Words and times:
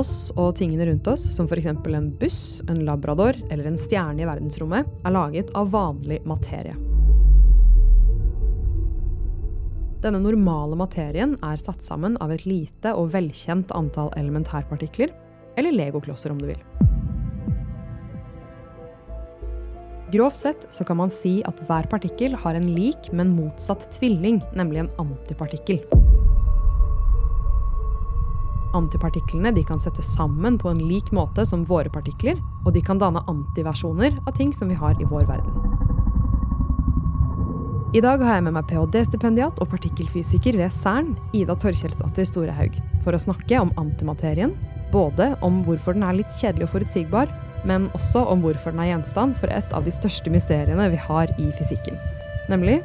oss 0.00 0.30
og 0.36 0.56
tingene 0.58 0.88
rundt 0.88 1.08
oss, 1.12 1.26
som 1.34 1.48
f.eks. 1.48 1.70
en 1.70 2.10
buss, 2.20 2.40
en 2.68 2.84
labrador 2.86 3.36
eller 3.50 3.70
en 3.70 3.78
stjerne 3.78 4.24
i 4.24 4.28
verdensrommet, 4.28 4.88
er 5.04 5.14
laget 5.14 5.52
av 5.58 5.70
vanlig 5.74 6.20
materie. 6.28 6.76
Denne 10.00 10.22
normale 10.24 10.78
materien 10.80 11.34
er 11.44 11.60
satt 11.60 11.84
sammen 11.84 12.16
av 12.24 12.32
et 12.32 12.46
lite 12.48 12.94
og 12.96 13.12
velkjent 13.12 13.74
antall 13.76 14.08
elementærpartikler, 14.16 15.12
eller 15.60 15.76
legoklosser 15.76 16.32
om 16.32 16.40
du 16.40 16.48
vil. 16.48 16.62
Grovt 20.10 20.40
sett 20.40 20.64
så 20.74 20.84
kan 20.88 20.98
man 20.98 21.12
si 21.12 21.36
at 21.46 21.60
hver 21.68 21.86
partikkel 21.90 22.32
har 22.34 22.56
en 22.58 22.72
lik, 22.74 23.12
men 23.12 23.36
motsatt 23.36 23.86
tvilling, 23.94 24.40
nemlig 24.58 24.86
en 24.86 24.94
antipartikkel. 25.04 25.84
Antipartiklene 28.76 29.50
de 29.54 29.64
kan 29.66 29.80
settes 29.82 30.12
sammen 30.14 30.58
på 30.58 30.70
en 30.70 30.78
lik 30.78 31.10
måte 31.16 31.42
som 31.46 31.64
våre 31.66 31.90
partikler, 31.90 32.38
og 32.64 32.74
de 32.76 32.82
kan 32.84 33.00
danne 33.00 33.22
antiversjoner 33.30 34.20
av 34.26 34.36
ting 34.36 34.52
som 34.54 34.70
vi 34.70 34.78
har 34.78 34.94
i 35.00 35.08
vår 35.10 35.26
verden. 35.26 35.80
I 37.90 38.02
dag 38.04 38.22
har 38.22 38.36
jeg 38.36 38.44
med 38.46 38.54
meg 38.54 38.68
ph.d.-stipendiat 38.70 39.58
og 39.58 39.66
partikkelfysiker 39.72 40.54
ved 40.60 40.70
Cern, 40.70 41.16
Ida 41.34 41.56
Torkjelsdatter 41.58 42.28
Storehaug, 42.28 42.78
for 43.02 43.16
å 43.16 43.22
snakke 43.22 43.58
om 43.58 43.72
antimaterien, 43.82 44.54
både 44.94 45.32
om 45.42 45.58
hvorfor 45.66 45.98
den 45.98 46.06
er 46.06 46.20
litt 46.20 46.30
kjedelig 46.38 46.68
og 46.68 46.76
forutsigbar, 46.76 47.34
men 47.66 47.90
også 47.98 48.22
om 48.30 48.44
hvorfor 48.44 48.70
den 48.70 48.84
er 48.84 48.92
gjenstand 48.92 49.34
for 49.42 49.50
et 49.50 49.74
av 49.74 49.82
de 49.82 49.94
største 49.94 50.30
mysteriene 50.30 50.86
vi 50.94 51.02
har 51.10 51.34
i 51.42 51.50
fysikken. 51.58 51.98
Nemlig 52.52 52.78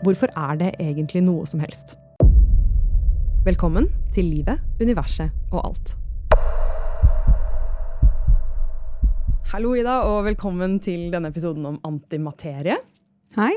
hvorfor 0.00 0.32
er 0.32 0.56
det 0.64 0.72
egentlig 0.80 1.20
noe 1.28 1.44
som 1.44 1.60
helst? 1.60 1.98
Velkommen 3.40 3.86
til 4.12 4.26
livet, 4.28 4.60
universet 4.82 5.32
og 5.48 5.62
alt. 5.70 5.94
Hallo, 9.48 9.70
Ida, 9.72 9.94
og 10.04 10.26
velkommen 10.26 10.74
til 10.84 11.06
denne 11.08 11.30
episoden 11.32 11.64
om 11.70 11.78
antimaterie. 11.88 12.76
Hei. 13.38 13.54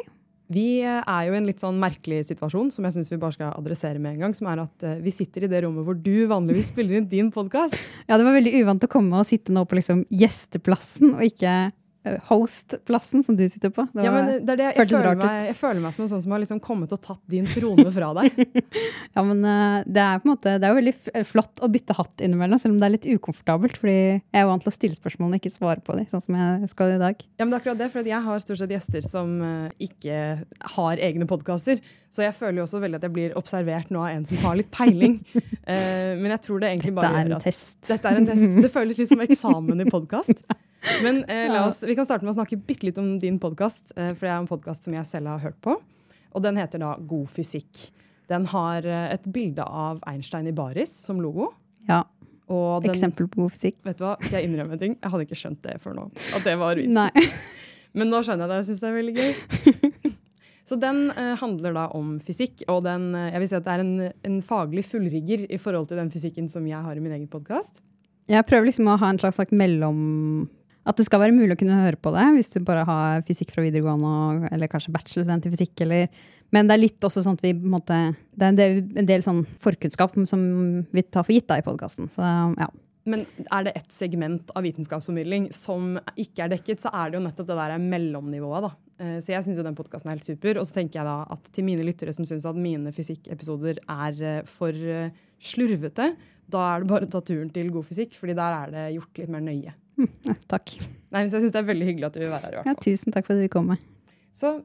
Vi 0.55 0.79
er 0.87 1.27
jo 1.27 1.35
i 1.35 1.39
en 1.41 1.49
litt 1.49 1.59
sånn 1.59 1.83
merkelig 1.83 2.21
situasjon 2.29 2.71
som 2.71 2.87
jeg 2.87 2.95
synes 2.95 3.11
vi 3.11 3.19
bare 3.19 3.35
skal 3.35 3.51
adressere 3.57 3.99
med 3.99 4.15
en 4.15 4.23
gang. 4.23 4.37
Som 4.39 4.47
er 4.53 4.63
at 4.63 4.87
eh, 4.87 5.03
vi 5.03 5.11
sitter 5.11 5.43
i 5.43 5.51
det 5.51 5.65
rommet 5.65 5.83
hvor 5.83 5.99
du 5.99 6.29
vanligvis 6.31 6.71
spiller 6.71 7.01
inn 7.01 7.11
din 7.11 7.33
podkast. 7.35 7.75
Ja, 8.07 8.15
det 8.15 8.23
var 8.23 8.39
veldig 8.39 8.55
uvant 8.63 8.87
å 8.87 8.91
komme 8.91 9.19
og 9.19 9.27
sitte 9.27 9.51
nå 9.51 9.65
på 9.67 9.81
liksom 9.81 10.05
gjesteplassen 10.15 11.17
og 11.17 11.27
ikke 11.27 11.57
eh, 11.67 11.75
host-plassen 12.03 13.23
som 13.23 13.35
du 13.37 13.43
sitter 13.49 13.71
på. 13.71 13.85
Det, 13.93 14.03
ja, 14.03 14.11
men 14.11 14.27
det 14.43 14.55
er 14.55 14.59
det, 14.59 14.69
jeg, 14.75 14.89
føler 14.91 15.15
meg, 15.15 15.37
jeg, 15.47 15.55
føler 15.55 15.79
meg, 15.83 15.95
som 15.95 16.03
en 16.03 16.09
sånn 16.11 16.23
som 16.25 16.33
har 16.35 16.41
liksom 16.43 16.59
kommet 16.63 16.91
og 16.95 16.99
tatt 17.03 17.21
din 17.31 17.47
trone 17.47 17.85
fra 17.95 18.09
deg. 18.17 18.41
ja, 19.15 19.23
men 19.23 19.39
uh, 19.47 19.79
det 19.87 20.03
er 20.03 20.19
på 20.19 20.27
en 20.27 20.33
måte, 20.33 20.57
det 20.59 20.67
er 20.67 20.73
jo 20.73 20.79
veldig 20.81 21.23
flott 21.29 21.63
å 21.63 21.69
bytte 21.71 21.95
hatt 21.95 22.25
innimellom, 22.25 22.59
selv 22.59 22.75
om 22.75 22.81
det 22.81 22.89
er 22.89 22.95
litt 22.97 23.07
ukomfortabelt. 23.15 23.79
fordi 23.79 23.95
jeg 23.95 24.41
er 24.41 24.49
vant 24.49 24.65
til 24.65 24.73
å 24.73 24.75
stille 24.75 24.99
spørsmålene 24.99 25.39
og 25.39 25.43
ikke 25.45 25.53
svare 25.55 25.85
på 25.85 25.95
dem, 25.95 26.09
sånn 26.11 26.25
som 26.25 26.39
jeg 26.41 26.71
skal 26.73 26.97
i 26.97 26.99
dag. 27.01 27.23
Ja, 27.23 27.45
men 27.45 27.53
det 27.53 27.59
er 27.59 27.63
akkurat 27.63 27.81
det, 27.85 27.89
for 27.95 28.11
Jeg 28.13 28.27
har 28.27 28.43
stort 28.43 28.59
sett 28.59 28.75
gjester 28.75 29.07
som 29.07 29.39
ikke 29.81 30.17
har 30.75 31.03
egne 31.07 31.29
podkaster. 31.29 31.79
Så 32.13 32.25
jeg 32.25 32.35
føler 32.35 32.59
jo 32.59 32.67
også 32.67 32.83
veldig 32.83 32.99
at 32.99 33.07
jeg 33.07 33.15
blir 33.15 33.39
observert 33.39 33.89
nå 33.93 34.03
av 34.03 34.11
en 34.11 34.27
som 34.27 34.37
har 34.43 34.59
litt 34.59 34.69
peiling. 34.75 35.21
Men 36.19 36.35
jeg 36.35 36.43
tror 36.43 36.61
det 36.61 36.73
egentlig 36.73 36.93
bare 36.99 37.15
Dette 37.15 37.23
er 37.23 37.39
en 37.39 37.47
test. 37.47 37.79
Dette 37.87 38.11
er 38.11 38.19
en 38.19 38.29
test. 38.29 38.59
Det 38.59 38.73
føles 38.73 38.99
litt 38.99 39.13
som 39.15 39.23
eksamen 39.23 39.87
i 39.87 39.89
podkast. 39.89 40.43
Men 41.03 41.23
eh, 41.31 41.53
oss, 41.65 41.81
vi 41.83 41.95
kan 41.95 42.07
starte 42.07 42.25
med 42.25 42.33
å 42.33 42.37
snakke 42.37 42.59
bitte 42.59 42.87
litt 42.87 42.99
om 43.01 43.15
din 43.21 43.39
podkast. 43.41 43.93
Eh, 43.95 44.11
for 44.13 44.27
det 44.27 44.31
er 44.31 44.39
en 44.39 44.49
podkast 44.49 44.87
som 44.87 44.95
jeg 44.95 45.07
selv 45.09 45.31
har 45.31 45.43
hørt 45.45 45.59
på. 45.63 45.77
Og 46.33 46.43
den 46.43 46.57
heter 46.59 46.81
da 46.81 46.95
God 46.99 47.29
fysikk. 47.31 47.87
Den 48.31 48.47
har 48.51 48.85
eh, 48.87 49.07
et 49.15 49.27
bilde 49.33 49.63
av 49.63 50.01
Einstein 50.09 50.49
i 50.49 50.55
baris 50.55 50.93
som 51.05 51.21
logo. 51.23 51.51
Ja. 51.89 52.03
Den, 52.53 52.91
Eksempel 52.91 53.29
på 53.31 53.45
god 53.45 53.53
fysikk. 53.55 53.79
Vet 53.87 54.01
du 54.01 54.03
hva, 54.05 54.17
Skal 54.21 54.41
jeg 54.41 54.51
innrømme 54.51 54.75
en 54.75 54.81
ting? 54.81 54.97
Jeg 54.99 55.13
hadde 55.13 55.25
ikke 55.25 55.39
skjønt 55.39 55.63
det 55.65 55.77
før 55.81 55.95
nå. 55.97 56.09
At 56.37 56.43
det 56.45 56.57
var 56.59 56.77
vitsen. 56.77 57.31
Men 57.97 58.11
nå 58.11 58.19
skjønner 58.25 58.45
jeg 58.45 58.51
det. 58.51 58.59
Jeg 58.59 58.67
syns 58.69 58.83
det 58.83 58.89
er 58.89 58.99
veldig 58.99 59.15
gøy. 59.17 60.13
Så 60.69 60.77
den 60.79 61.09
eh, 61.11 61.33
handler 61.39 61.75
da 61.75 61.87
om 61.97 62.15
fysikk, 62.23 62.63
og 62.71 62.85
den, 62.85 63.09
eh, 63.19 63.31
jeg 63.33 63.43
vil 63.43 63.49
si 63.51 63.57
at 63.57 63.65
det 63.65 63.73
er 63.73 63.83
en, 63.83 63.95
en, 64.29 64.37
faglig 64.45 64.85
fullrigger 64.87 65.43
i 65.51 65.59
forhold 65.59 65.89
til 65.89 65.99
den 65.99 66.11
fysikken 66.13 66.47
som 66.51 66.67
jeg 66.69 66.79
har 66.85 66.95
i 66.95 67.03
min 67.03 67.15
egen 67.15 67.27
podkast. 67.31 67.81
Jeg 68.31 68.47
prøver 68.47 68.69
liksom 68.69 68.87
å 68.87 68.95
ha 69.01 69.09
en 69.11 69.19
slags 69.19 69.51
mellom 69.51 69.97
at 70.83 70.99
det 70.99 71.05
skal 71.07 71.21
være 71.23 71.35
mulig 71.35 71.55
å 71.55 71.59
kunne 71.59 71.79
høre 71.79 71.99
på 71.99 72.11
det 72.15 72.25
hvis 72.35 72.51
du 72.53 72.59
bare 72.65 72.83
har 72.87 73.25
fysikk 73.27 73.53
fra 73.55 73.63
videregående 73.63 74.49
eller 74.51 74.71
kanskje 74.71 74.91
bachelorstudent 74.95 75.47
i 75.47 75.53
fysikk. 75.53 75.75
Eller, 75.85 76.23
men 76.55 76.67
det 76.67 76.75
er 76.75 76.83
litt 76.83 77.07
også 77.07 77.23
sånn 77.23 77.39
at 77.39 77.45
vi 77.45 77.53
måte, 77.55 77.99
Det 78.35 78.47
er 78.47 78.51
en 78.51 78.59
del, 78.59 78.81
en 79.15 79.27
sånn 79.27 79.43
forkunnskap 79.63 80.17
som 80.29 80.41
vi 80.91 81.05
tar 81.07 81.23
for 81.23 81.35
gitt 81.35 81.47
da 81.47 81.59
i 81.61 81.65
podkasten. 81.65 82.11
Ja. 82.59 82.67
Men 83.09 83.25
er 83.51 83.65
det 83.65 83.73
ett 83.75 83.91
segment 83.91 84.51
av 84.55 84.63
vitenskapsformidling 84.63 85.49
som 85.55 85.97
ikke 86.19 86.45
er 86.45 86.53
dekket, 86.53 86.83
så 86.83 86.91
er 86.95 87.11
det 87.11 87.19
jo 87.19 87.25
nettopp 87.25 87.49
det 87.49 87.57
der 87.59 87.83
mellomnivået. 87.83 88.67
da. 88.67 88.71
Eh, 89.03 89.17
så 89.19 89.33
jeg 89.33 89.43
syns 89.43 89.59
den 89.59 89.75
podkasten 89.75 90.09
er 90.09 90.17
helt 90.17 90.27
super. 90.27 90.59
Og 90.59 90.67
så 90.67 90.79
tenker 90.79 91.01
jeg 91.01 91.09
da 91.09 91.17
at 91.35 91.51
til 91.51 91.67
mine 91.67 91.83
lyttere 91.83 92.15
som 92.15 92.27
syns 92.27 92.47
at 92.47 92.59
mine 92.59 92.93
fysikkepisoder 92.95 93.83
er 93.83 94.23
eh, 94.23 94.41
for 94.47 94.71
eh, 94.71 95.11
slurvete, 95.43 96.13
da 96.47 96.63
er 96.69 96.83
det 96.83 96.91
bare 96.91 97.07
å 97.07 97.11
ta 97.11 97.19
turen 97.23 97.51
til 97.51 97.71
God 97.73 97.87
fysikk, 97.89 98.15
fordi 98.19 98.35
der 98.39 98.59
er 98.61 98.71
det 98.71 98.85
gjort 98.95 99.19
litt 99.19 99.31
mer 99.35 99.43
nøye. 99.43 99.75
Takk. 100.53 100.77
Nei, 101.13 101.25
så 101.27 101.37
jeg 101.37 101.45
syns 101.45 101.55
det 101.55 101.61
er 101.61 101.69
veldig 101.69 101.89
hyggelig 101.89 102.09
at 102.09 102.15
du 102.17 102.23
vil 102.23 102.31
være 102.31 102.47
her. 102.47 102.53
i 102.53 102.57
hvert 102.57 102.67
fall. 102.67 102.73
Ja, 102.73 102.85
tusen 102.85 103.15
takk 103.15 103.27
for 103.27 103.37
at 103.37 103.45
du 103.45 103.51
kom. 103.53 103.69
Med. 103.73 103.81
Så 104.33 104.55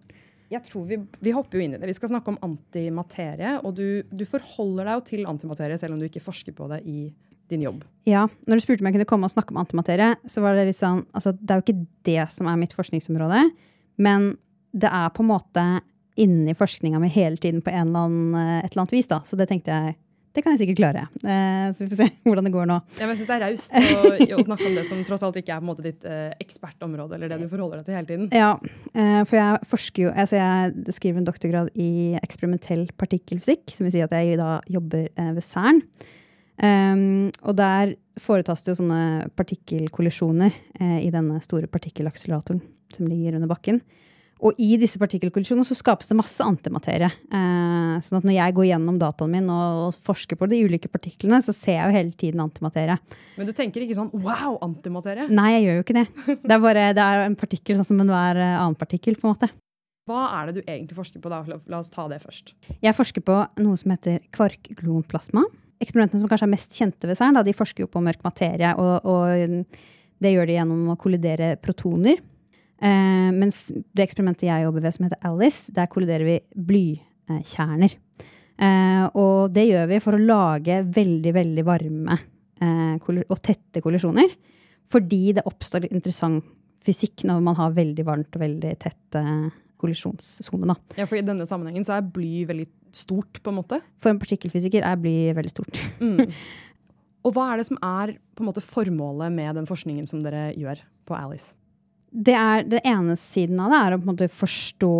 jeg 0.48 0.64
tror 0.64 0.84
vi, 0.88 0.98
vi, 1.20 1.32
hopper 1.36 1.60
jo 1.60 1.64
inn 1.64 1.76
i 1.76 1.80
det. 1.80 1.88
Vi 1.90 1.96
skal 1.96 2.12
snakke 2.12 2.32
om 2.32 2.38
antimaterie. 2.44 3.58
Og 3.68 3.74
du, 3.76 3.86
du, 4.08 4.24
forholder 4.28 4.88
deg 4.88 4.98
jo 4.98 5.06
til 5.10 5.26
antimaterie 5.28 5.78
selv 5.80 5.96
om 5.96 6.00
du 6.00 6.08
ikke 6.08 6.24
forsker 6.24 6.56
på 6.56 6.70
det 6.72 6.80
i 6.88 7.10
din 7.48 7.64
jobb. 7.64 7.84
Ja, 8.08 8.26
når 8.48 8.58
du 8.58 8.64
spurte 8.64 8.84
om 8.84 8.88
jeg 8.90 8.98
kunne 8.98 9.08
komme 9.08 9.28
og 9.28 9.32
snakke 9.32 9.54
om 9.54 9.60
antimaterie, 9.60 10.14
så 10.28 10.44
var 10.44 10.56
det 10.56 10.66
litt 10.68 10.80
sånn 10.80 11.06
altså, 11.16 11.32
Det 11.32 11.52
er 11.52 11.60
jo 11.60 11.64
ikke 11.64 11.86
det 12.08 12.24
som 12.32 12.48
er 12.50 12.58
mitt 12.60 12.74
forskningsområde, 12.76 13.44
men 14.04 14.34
det 14.76 14.90
er 14.92 15.14
på 15.16 15.24
en 15.24 15.30
måte 15.30 15.64
inni 16.18 16.52
forskninga 16.56 17.00
mi 17.00 17.08
hele 17.12 17.40
tiden 17.40 17.62
på 17.64 17.72
en 17.72 17.86
eller 17.86 18.08
annen, 18.08 18.34
eh, 18.36 18.58
et 18.66 18.72
eller 18.72 18.84
annet 18.84 18.96
vis. 18.98 19.08
da, 19.08 19.22
Så 19.24 19.38
det 19.38 19.48
tenkte 19.48 19.72
jeg 19.72 19.96
det 20.38 20.44
kan 20.46 20.54
jeg 20.54 20.62
sikkert 20.62 20.78
klare. 20.78 21.04
Eh, 21.18 21.68
så 21.74 21.82
vi 21.82 21.88
får 21.90 22.00
se 22.00 22.08
hvordan 22.28 22.46
det 22.46 22.54
går 22.54 22.68
nå. 22.70 22.78
Ja, 23.00 23.08
jeg 23.10 23.18
synes 23.18 23.30
Det 23.30 23.36
er 23.36 23.44
raust 23.44 23.74
å, 23.74 24.12
å, 24.38 24.44
snakke 24.46 24.68
om 24.68 24.76
det 24.78 24.84
som 24.88 25.00
tross 25.08 25.24
alt 25.26 25.40
ikke 25.40 25.56
er 25.56 25.64
måte 25.66 25.84
ditt 25.86 26.06
eh, 26.06 26.30
ekspertområde. 26.44 27.18
eller 27.18 27.32
det 27.32 27.40
du 27.42 27.48
forholder 27.50 27.80
deg 27.82 27.88
til 27.88 27.98
hele 27.98 28.10
tiden. 28.10 28.28
Ja, 28.36 28.52
eh, 28.94 29.22
for 29.26 29.40
jeg 29.40 29.70
forsker 29.72 30.06
jo, 30.06 30.12
altså 30.14 30.38
jeg 30.38 30.94
skriver 30.94 31.22
en 31.22 31.28
doktorgrad 31.28 31.72
i 31.74 31.90
eksperimentell 32.22 32.86
partikkelfysikk. 33.00 33.66
Som 33.74 33.88
vil 33.88 33.98
si 33.98 34.04
at 34.06 34.14
jeg 34.14 34.38
da 34.38 34.60
jobber 34.70 35.10
eh, 35.10 35.34
ved 35.34 35.44
CERN. 35.44 35.82
Um, 36.58 37.28
og 37.46 37.54
der 37.54 37.92
foretas 38.18 38.64
det 38.64 38.72
jo 38.72 38.80
sånne 38.80 39.28
partikkelkollisjoner 39.38 40.50
eh, 40.80 40.98
i 41.06 41.10
denne 41.14 41.38
store 41.44 41.70
partikkelakseleratoren 41.70 42.62
som 42.94 43.06
ligger 43.06 43.36
under 43.38 43.50
bakken. 43.50 43.78
Og 44.38 44.58
i 44.62 44.76
disse 44.78 45.00
partikkelkollisjonene 45.02 45.66
så 45.66 45.74
skapes 45.74 46.10
det 46.10 46.16
masse 46.18 46.44
antimaterie. 46.44 47.08
Eh, 47.10 47.94
sånn 48.04 48.20
at 48.20 48.26
når 48.26 48.36
jeg 48.36 48.54
går 48.54 48.68
gjennom 48.68 48.98
dataen 49.00 49.32
min 49.32 49.48
og 49.50 49.96
forsker 50.06 50.38
på 50.38 50.48
de 50.50 50.60
ulike 50.62 50.90
partiklene, 50.92 51.40
så 51.42 51.54
ser 51.56 51.80
jeg 51.80 51.88
jo 51.88 51.96
hele 51.96 52.14
tiden 52.14 52.42
antimaterie. 52.44 52.98
Men 53.38 53.48
du 53.48 53.54
tenker 53.56 53.82
ikke 53.82 53.98
sånn 53.98 54.12
wow, 54.14 54.60
antimaterie? 54.64 55.26
Nei, 55.32 55.50
jeg 55.56 55.64
gjør 55.66 55.80
jo 55.80 55.86
ikke 55.86 55.98
det. 55.98 56.06
Det 56.44 56.54
er 56.54 56.62
bare 56.62 56.86
det 56.94 57.08
er 57.08 57.24
en 57.26 57.38
partikkel 57.38 57.80
sånn 57.80 57.90
som 57.90 58.04
enhver 58.04 58.38
eh, 58.38 58.54
annen 58.60 58.78
partikkel. 58.78 59.18
på 59.18 59.26
en 59.26 59.34
måte. 59.34 59.50
Hva 60.08 60.28
er 60.38 60.48
det 60.48 60.60
du 60.60 60.62
egentlig 60.62 60.96
forsker 60.96 61.20
på? 61.20 61.32
da? 61.32 61.42
La 61.68 61.82
oss 61.82 61.90
ta 61.92 62.06
det 62.08 62.22
først. 62.22 62.54
Jeg 62.80 62.96
forsker 62.96 63.26
på 63.26 63.42
noe 63.60 63.76
som 63.80 63.92
heter 63.92 64.22
kvarkglonplasma. 64.32 65.42
Eksperimentene 65.82 66.22
som 66.22 66.30
kanskje 66.30 66.46
er 66.46 66.54
mest 66.54 66.74
kjente 66.74 67.10
ved 67.10 67.18
CERN, 67.18 67.42
de 67.44 67.54
forsker 67.54 67.84
jo 67.84 67.90
på 67.90 68.02
mørk 68.02 68.22
materie. 68.24 68.70
og, 68.78 69.04
og 69.04 69.66
det 70.22 70.32
gjør 70.34 70.48
de 70.48 70.56
gjennom 70.56 70.90
å 70.92 70.98
kollidere 70.98 71.52
protoner. 71.62 72.18
Uh, 72.78 73.30
mens 73.34 73.68
det 73.74 74.04
eksperimentet 74.04 74.46
jeg 74.48 74.66
jobber 74.66 74.84
ved, 74.84 74.94
som 74.94 75.08
heter 75.08 75.24
Alice, 75.26 75.72
der 75.74 75.90
kolliderer 75.90 76.26
vi 76.28 76.36
blykjerner. 76.70 77.96
Eh, 78.58 79.04
og 79.14 79.52
det 79.54 79.68
gjør 79.68 79.86
vi 79.86 80.00
for 80.02 80.16
å 80.16 80.22
lage 80.22 80.80
veldig, 80.82 81.32
veldig 81.36 81.64
varme 81.66 82.16
eh, 82.58 83.10
og 83.20 83.38
tette 83.38 83.82
kollisjoner. 83.84 84.32
Fordi 84.90 85.20
det 85.36 85.46
oppstår 85.46 85.86
interessant 85.92 86.46
fysikk 86.82 87.26
når 87.28 87.42
man 87.44 87.58
har 87.58 87.74
veldig 87.76 88.04
varmt 88.06 88.34
og 88.38 88.42
veldig 88.42 88.72
tett 88.80 89.18
kollisjonssone. 89.78 90.76
Ja, 90.96 91.06
for 91.06 91.18
I 91.18 91.24
denne 91.26 91.46
sammenhengen 91.46 91.84
så 91.86 91.96
er 91.96 92.06
bly 92.14 92.46
veldig 92.48 92.68
stort? 92.94 93.42
på 93.42 93.52
en 93.52 93.58
måte? 93.58 93.80
For 94.00 94.10
en 94.10 94.20
partikkelfysiker 94.22 94.86
er 94.86 94.98
bly 95.02 95.18
veldig 95.38 95.54
stort. 95.54 95.84
Mm. 95.98 96.30
Og 97.26 97.32
hva 97.34 97.48
er 97.50 97.58
det 97.58 97.66
som 97.66 97.78
er 97.82 98.12
måte 98.40 98.62
formålet 98.62 99.34
med 99.34 99.56
den 99.58 99.66
forskningen 99.68 100.06
som 100.08 100.22
dere 100.22 100.52
gjør 100.56 100.78
på 101.04 101.16
Alice? 101.18 101.57
Det, 102.10 102.34
er, 102.34 102.66
det 102.68 102.82
ene 102.88 103.16
siden 103.20 103.60
av 103.60 103.72
det 103.72 103.80
er 103.80 103.94
å 103.94 104.00
på 104.00 104.06
en 104.06 104.12
måte 104.12 104.30
forstå 104.32 104.98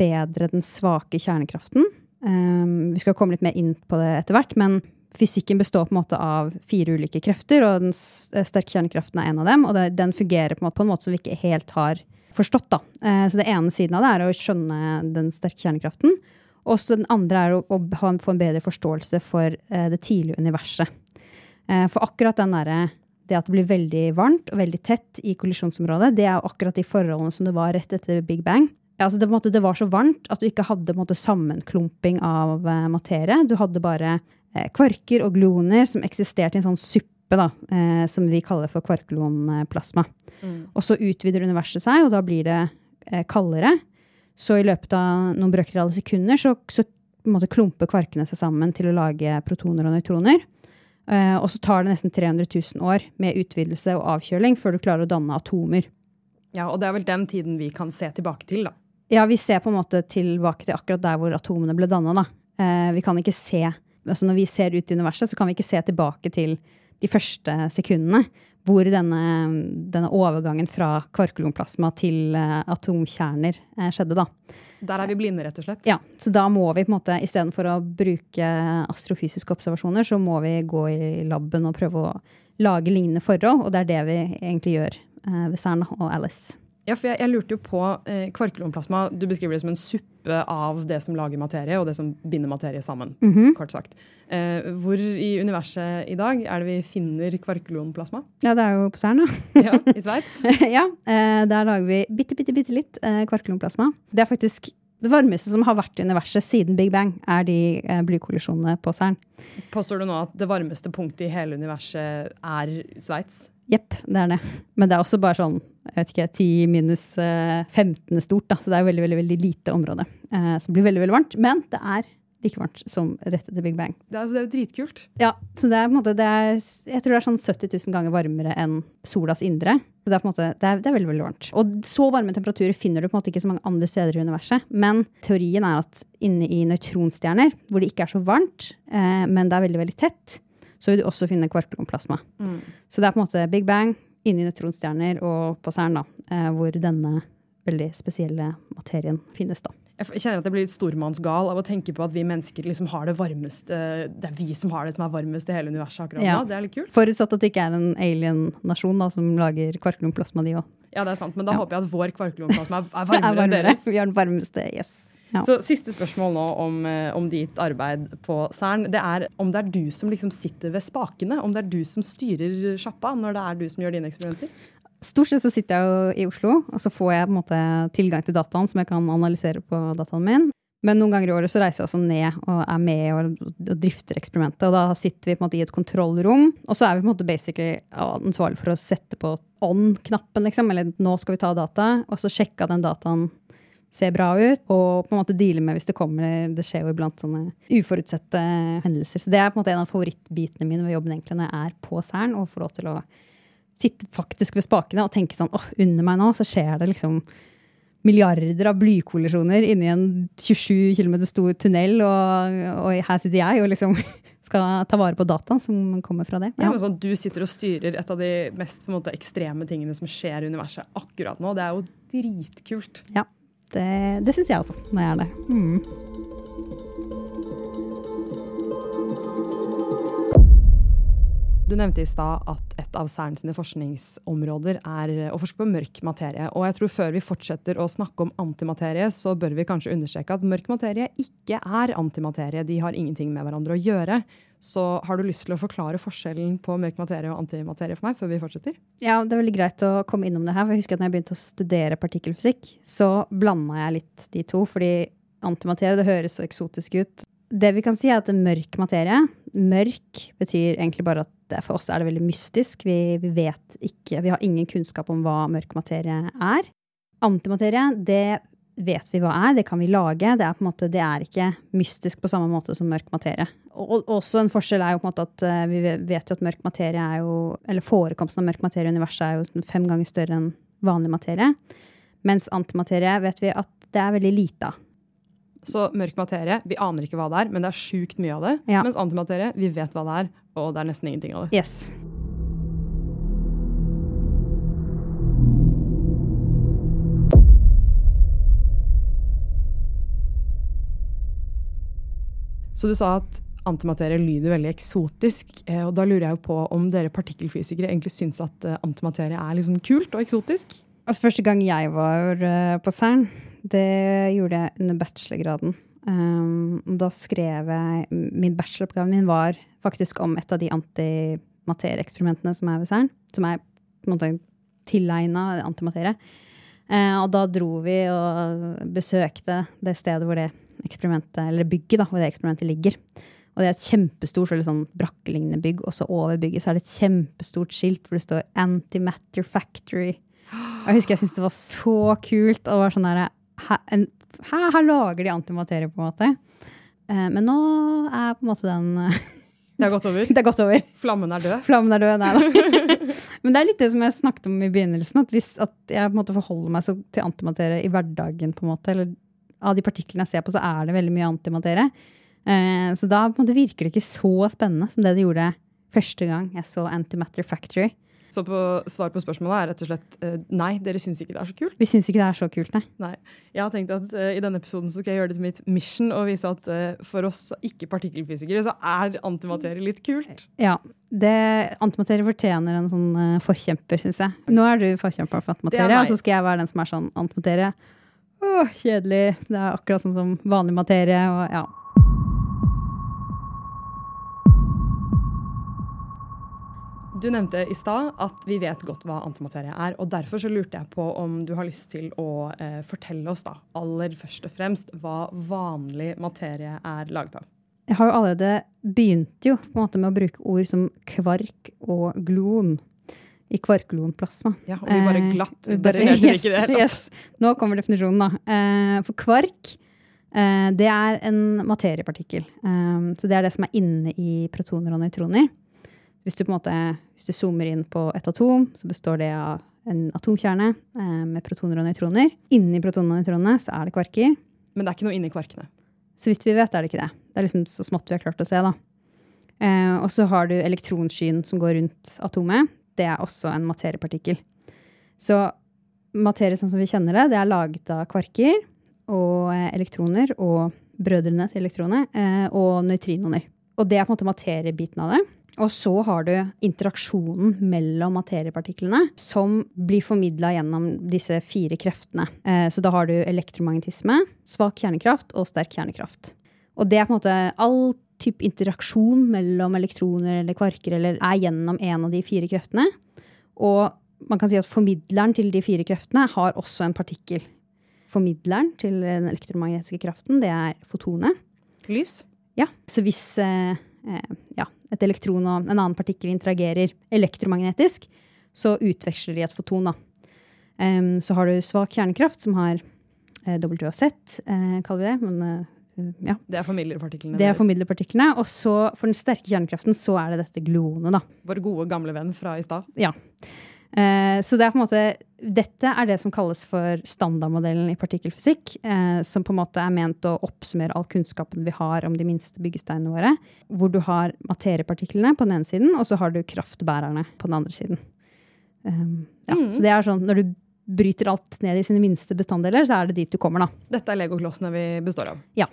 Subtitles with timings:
[0.00, 1.86] bedre den svake kjernekraften.
[2.26, 4.80] Um, vi skal komme litt mer inn på det etter hvert, men
[5.16, 9.30] fysikken består på en måte av fire ulike krefter, og den eh, sterke kjernekraften er
[9.30, 9.64] en av dem.
[9.68, 12.02] Og det, den fungerer på en, måte, på en, måte, som vi ikke helt har
[12.36, 12.68] forstått.
[12.74, 12.80] Da.
[13.04, 14.80] Uh, så det ene siden av det er å skjønne
[15.16, 16.18] den sterke kjernekraften.
[16.66, 20.02] Og så den andre er å, å ha, få en bedre forståelse for uh, det
[20.04, 20.90] tidlige universet.
[21.70, 22.80] Uh, for akkurat den derre
[23.28, 26.76] det at det blir veldig varmt og veldig tett i kollisjonsområdet, det er jo akkurat
[26.76, 28.68] de forholdene som det var rett etter Big Bang.
[29.02, 32.86] Altså det, måte, det, var så varmt at du ikke hadde måte, sammenklumping av eh,
[32.92, 33.42] materie.
[33.48, 38.06] Du hadde bare eh, kvarker og gluoner som eksisterte i en sånn suppe da, eh,
[38.08, 40.06] som vi kaller for kvarklonplasma.
[40.40, 40.58] Mm.
[40.72, 42.62] Og så utvider universet seg, og da blir det
[43.30, 43.70] kaldere.
[44.36, 46.82] Så i løpet av noen brøkdeler av sekunder så, så
[47.30, 50.40] måte, klumper kvarkene seg sammen til å lage protoner og nøytroner.
[51.06, 54.82] Uh, og så tar det nesten 300 000 år med utvidelse og avkjøling før du
[54.82, 55.86] klarer å danne atomer.
[56.56, 58.72] Ja, Og det er vel den tiden vi kan se tilbake til, da?
[59.12, 62.24] Ja, vi ser på en måte tilbake til akkurat der hvor atomene ble danna.
[62.58, 63.62] Uh, vi kan ikke se,
[64.06, 66.56] altså Når vi ser ut i universet, så kan vi ikke se tilbake til
[67.02, 68.24] de første sekundene
[68.66, 69.22] hvor denne,
[69.94, 73.60] denne overgangen fra kvarklonplasma til uh, atomkjerner
[73.94, 74.18] skjedde.
[74.18, 74.26] da.
[74.86, 75.86] Der er vi blinde, rett og slett?
[75.88, 75.98] Ja.
[76.20, 78.50] Så da må vi på en måte, istedenfor å bruke
[78.90, 82.12] astrofysiske observasjoner, så må vi gå i laben og prøve å
[82.62, 83.64] lage lignende forhold.
[83.64, 86.58] Og det er det vi egentlig gjør uh, ved CERN og Alice.
[86.86, 90.42] Ja, for jeg, jeg lurte jo på eh, Kvarkelomplasma du beskriver det som en suppe
[90.50, 93.16] av det som lager materie, og det som binder materie sammen.
[93.20, 93.54] Mm -hmm.
[93.54, 93.94] kort sagt.
[94.28, 98.22] Eh, hvor i universet i dag er det vi finner kvarkelomplasma?
[98.42, 99.26] Ja, det er jo på CERN, da.
[99.66, 100.42] ja, I Sveits?
[100.76, 100.86] ja.
[101.06, 103.92] Eh, der lager vi bitte, bitte, bitte litt eh, kvarkelomplasma.
[104.12, 104.70] Det er faktisk
[105.02, 108.92] det varmeste som har vært i universet siden Big Bang, er de eh, blykollisjonene på
[108.92, 109.16] CERN.
[109.70, 113.50] Påstår du nå at det varmeste punktet i hele universet er Sveits?
[113.68, 114.38] Jepp, det er det.
[114.76, 118.58] Men det er også bare sånn jeg vet ikke, 10 minus 15 eh, stort, da.
[118.60, 120.06] så det er veldig veldig, veldig lite område.
[120.32, 121.36] Eh, som blir veldig veldig varmt.
[121.40, 122.06] Men det er
[122.44, 123.94] like varmt som rett etter Big Bang.
[124.12, 125.02] Det er, det er jo dritkult.
[125.20, 127.74] Ja, så det er på en måte, det er, jeg tror det er sånn 70
[127.74, 129.78] 000 ganger varmere enn solas indre.
[130.04, 131.50] Så det er på en måte, det er, det er veldig veldig varmt.
[131.58, 134.22] Og så varme temperaturer finner du på en måte ikke så mange andre steder i
[134.22, 134.66] universet.
[134.70, 139.50] Men teorien er at inne i nøytronstjerner, hvor det ikke er så varmt, eh, men
[139.50, 140.40] det er veldig veldig tett,
[140.78, 142.20] så vil du også finne kvarklonplasma.
[142.44, 142.58] Mm.
[142.92, 146.50] Så det er på en måte Big Bang, inni nøytronstjerner og på CERN, da, eh,
[146.54, 147.20] hvor denne
[147.66, 149.62] veldig spesielle materien finnes.
[149.62, 149.72] da.
[149.96, 152.90] Jeg kjenner at jeg blir litt stormannsgal av å tenke på at vi mennesker liksom
[152.92, 153.76] har det varmeste
[154.12, 156.36] Det er vi som har det som er varmest i hele universet akkurat ja.
[156.36, 156.50] nå.
[156.50, 156.92] Det er litt kult.
[156.92, 160.68] Forutsatt at det ikke er en alien-nasjon som lager kvarklumplasma, de òg.
[160.92, 161.62] Ja, det er sant, men da ja.
[161.62, 163.88] håper jeg at vår kvarklumplasma er, er varmere enn deres.
[163.88, 165.15] Vi har den varmeste, yes.
[165.34, 165.42] Ja.
[165.42, 168.86] Så Siste spørsmål nå om, eh, om, ditt arbeid på CERN.
[168.92, 171.40] Det er om det er du som liksom sitter ved spakene?
[171.42, 174.52] Om det er du som styrer sjappa når det er du som gjør dine eksperimenter?
[175.02, 177.58] Stort sett så sitter jeg jo i Oslo, og så får jeg på en måte
[177.96, 180.46] tilgang til dataen som jeg kan analysere på dataen min.
[180.86, 183.52] Men noen ganger i året så reiser jeg også ned og er med og,
[183.82, 184.68] drifter eksperimentet.
[184.68, 187.08] Og da sitter vi på en måte i et kontrollrom, og så er vi på
[187.08, 189.34] en måte basically ansvarlig for å sette på
[189.66, 190.70] on-knappen, liksom.
[190.70, 193.26] Eller nå skal vi ta data, og så sjekke at den dataen
[193.92, 196.92] ser bra ut, og på en måte deale med hvis det kommer Det skjer jo
[196.92, 198.42] iblant sånne uforutsette
[198.84, 199.22] hendelser.
[199.22, 201.70] Så det er på en måte en av favorittbitene mine ved jobben egentlig når jeg
[201.70, 202.96] er på Cern og får lov til å
[203.76, 206.90] sitte faktisk ved spakene og tenke sånn åh, oh, under meg nå så skjer det
[206.92, 207.20] liksom
[208.06, 210.04] milliarder av blykollisjoner inni en
[210.38, 213.96] 27 km stor tunnel, og, og, her sitter jeg og liksom
[214.46, 216.52] skal ta vare på data som kommer fra det.
[216.54, 216.68] Ja.
[216.70, 220.46] Ja, sånn, du sitter og styrer et av de mest måte, ekstreme tingene som skjer
[220.46, 221.56] i universet akkurat nå.
[221.58, 221.82] Det er jo
[222.14, 223.02] dritkult.
[223.16, 223.26] Ja,
[223.74, 225.28] det, det syns jeg også, når jeg er det.
[225.48, 225.84] Mm.
[231.66, 235.98] Du nevnte i stad at et av CERN sine forskningsområder er å forske på mørk
[236.06, 236.44] materie.
[236.54, 240.36] Og jeg tror før vi fortsetter å snakke om antimaterie, så bør vi kanskje understreke
[240.36, 242.62] at mørk materie ikke er antimaterie.
[242.68, 244.20] De har ingenting med hverandre å gjøre.
[244.62, 248.20] Så har du lyst til å forklare forskjellen på mørk materie og antimaterie for meg
[248.20, 248.78] før vi fortsetter?
[249.02, 250.68] Ja, det er veldig greit å komme innom det her.
[250.68, 254.46] for jeg husker at når jeg begynte å studere partikkelfysikk, så blanda jeg litt de
[254.46, 254.62] to.
[254.70, 254.92] fordi
[255.42, 257.26] antimaterie det høres så eksotisk ut.
[257.50, 259.18] Det vi kan si, er at mørk materie
[259.56, 262.84] Mørk betyr egentlig bare at for oss er det veldig mystisk.
[262.86, 266.68] Vi, vi, vet ikke Vi har ingen kunnskap om hva mørk materie er.
[267.24, 268.40] Antimaterie, det
[268.76, 269.54] vet vi hva er.
[269.56, 270.34] Det kan vi lage.
[270.36, 273.48] Det er, måte, det er ikke mystisk på samme måte som mørk materie.
[273.76, 276.44] Og, også en forskjell er jo på en måte at uh, vi vet jo at
[276.44, 277.34] mørk materie er jo
[277.68, 280.50] Eller forekomsten av mørk materie i universet er jo fem ganger større enn
[280.84, 281.52] vanlig materie.
[282.26, 284.82] Mens antimaterie vet vi at det er veldig lite av.
[285.66, 288.44] Så mørk materie, vi aner ikke hva det er, men det er sjukt mye av
[288.46, 288.56] det.
[288.70, 288.84] Ja.
[288.86, 291.58] Mens antimaterie, vi vet hva det er, og det er nesten ingenting av det.
[291.58, 291.90] Yes.
[302.76, 305.64] Så du sa at antimaterie lyder veldig eksotisk.
[305.66, 309.58] Eh, og da lurer jeg på om dere partikkelfysikere egentlig syns at eh, antimaterie er
[309.58, 310.76] liksom kult og eksotisk?
[311.06, 313.26] Altså Første gang jeg var eh, på CERN,
[313.72, 315.76] det gjorde jeg under bachelorgraden.
[316.06, 322.70] Um, da skrev jeg Min bacheloroppgave min var faktisk om et av de antimaterieeksperimentene som
[322.70, 324.30] er ved CERN, som er på en måte
[324.86, 326.14] tilegna antimaterie.
[326.86, 330.52] Uh, og da dro vi og besøkte det stedet hvor det
[330.86, 332.98] eksperimentet, eller bygget da, hvor det eksperimentet ligger.
[333.56, 336.84] Og det er et kjempestort sånn brakkelignende bygg, og så over bygget så er det
[336.84, 340.12] et kjempestort skilt hvor det står Antimatter Factory.
[340.52, 342.68] Og jeg husker jeg syntes det var så kult.
[342.70, 343.22] og var sånn der,
[343.68, 344.06] her,
[344.50, 346.30] her, lager de antimaterie, på en måte.
[347.10, 347.56] Eh, men nå
[348.10, 348.88] er på en måte den
[349.76, 350.26] Det er gått over?
[350.32, 350.82] Det er gått over.
[350.98, 351.60] Flammen er død?
[351.66, 352.96] Flammen er død, nei da.
[353.44, 356.08] Men det er litt det som jeg snakket om i begynnelsen, at hvis at jeg
[356.08, 359.12] på en måte forholder meg til antimaterie i hverdagen, på en måte, eller
[359.60, 361.86] av de partiklene jeg ser på, så er det veldig mye antimaterie.
[362.46, 365.52] Eh, så da på en måte virker det ikke så spennende som det det gjorde
[365.94, 367.90] første gang jeg så Antimatter Factory.
[368.32, 371.40] Så på, svar på spørsmålet er rett og slett uh, nei, dere syns ikke det
[371.42, 371.76] er så kult?
[371.78, 372.82] Vi syns ikke det er så kult, nei.
[373.02, 373.12] nei.
[373.54, 375.62] Jeg har tenkt at uh, i denne episoden så skal jeg gjøre det til mitt
[375.78, 380.46] mission og vise at uh, for oss ikke-partikkelfysikere så er antimaterie litt kult.
[380.62, 380.76] Ja.
[381.06, 381.36] Det,
[381.84, 384.34] antimaterie fortjener en sånn forkjemper, syns jeg.
[384.50, 387.10] Nå er du forkjemper for antimaterie, og så skal jeg være den som er sånn
[387.14, 387.70] antimaterie.
[388.42, 389.36] Åh, kjedelig.
[389.46, 391.22] Det er akkurat sånn som vanlig materie.
[391.30, 391.64] og ja.
[397.16, 399.94] Du nevnte i stad at vi vet godt hva antimaterie er.
[399.96, 403.46] og Derfor så lurte jeg på om du har lyst til å eh, fortelle oss
[403.46, 407.48] da, aller først og fremst hva vanlig materie er laget av.
[407.88, 411.72] Jeg har jo allerede begynt jo på en måte med å bruke ord som kvark
[411.86, 412.76] og glon
[413.48, 414.52] i kvarkglonplasma.
[414.68, 416.78] Ja, og vi bare glatt eh, definerte yes, ikke det.
[416.82, 417.02] Yes.
[417.40, 418.32] Nå kommer definisjonen, da.
[418.44, 419.76] Eh, for kvark
[420.36, 422.44] eh, det er en materiepartikkel.
[422.44, 425.48] Eh, så det er det som er inne i protoner og nøytroner.
[426.26, 426.74] Hvis du, på en måte,
[427.14, 431.44] hvis du zoomer inn på et atom, så består det av en atomkjerne eh, med
[431.46, 432.32] protoner og nøytroner.
[432.50, 434.34] Inni protonene og nøytronene så er det kvarker.
[434.74, 435.68] Men det er ikke noe inni kvarkene?
[436.18, 437.12] Så vidt vi vet, er det ikke det.
[437.30, 438.58] Det er liksom så smått vi har klart å se.
[438.64, 438.72] da.
[439.62, 442.72] Eh, og så har du elektronskyen som går rundt atomet.
[442.98, 444.40] Det er også en materiepartikkel.
[445.20, 445.38] Så
[446.16, 448.56] materie sånn som vi kjenner det, det er laget av kvarker
[449.12, 453.44] og eh, elektroner og brødrene til elektroner eh, og nøytrinoner.
[453.76, 455.22] Og det er på en måte materiebiten av det.
[455.56, 456.34] Og så har du
[456.66, 462.26] interaksjonen mellom materiepartiklene som blir formidla gjennom disse fire kreftene.
[462.44, 466.34] Eh, så da har du elektromagnetisme, svak kjernekraft og sterk kjernekraft.
[466.76, 471.40] Og det er på en måte all type interaksjon mellom elektroner eller kvarker eller er
[471.40, 472.86] gjennom en av de fire kreftene.
[473.56, 477.44] Og man kan si at formidleren til de fire kreftene har også en partikkel.
[478.12, 481.36] Formidleren til den elektromagnetiske kraften, det er fotonet.
[481.88, 482.20] Lys?
[482.58, 482.68] Ja.
[482.88, 483.76] Så hvis eh,
[484.08, 488.06] eh, ja, et elektron og en annen partikkel interagerer elektromagnetisk,
[488.56, 489.90] så utveksler de et foton.
[490.76, 492.80] Um, så har du svak kjernekraft, som har
[493.46, 494.10] eh, WZ,
[494.44, 495.16] eh, kaller vi det.
[495.22, 495.64] Men,
[495.96, 496.36] uh, ja.
[496.46, 497.38] Det er formidlerpartiklene?
[497.40, 498.32] Det er formidlerpartiklene.
[498.40, 501.24] Og så for den sterke kjernekraften så er det dette gluonet.
[501.48, 502.88] Vår gode, gamle venn fra i stad?
[503.00, 503.14] Ja.
[503.96, 505.02] Eh, så det er på en måte,
[505.40, 508.74] dette er det som kalles for standardmodellen i partikkelfysikk.
[508.84, 512.26] Eh, som på en måte er ment å oppsummere all kunnskapen vi har om de
[512.28, 513.32] minste byggesteinene våre.
[513.72, 517.56] Hvor du har materiepartiklene på den ene siden, og så har du kraftbærerne på den
[517.56, 518.02] andre siden.
[518.86, 519.70] Um, ja, mm.
[519.74, 520.52] Så det er sånn, når du
[520.86, 523.64] bryter alt ned i sine minste bestanddeler, så er det dit du kommer.
[523.64, 523.96] da.
[523.96, 525.40] Dette er legoklossene vi består av?
[525.58, 525.66] Ja.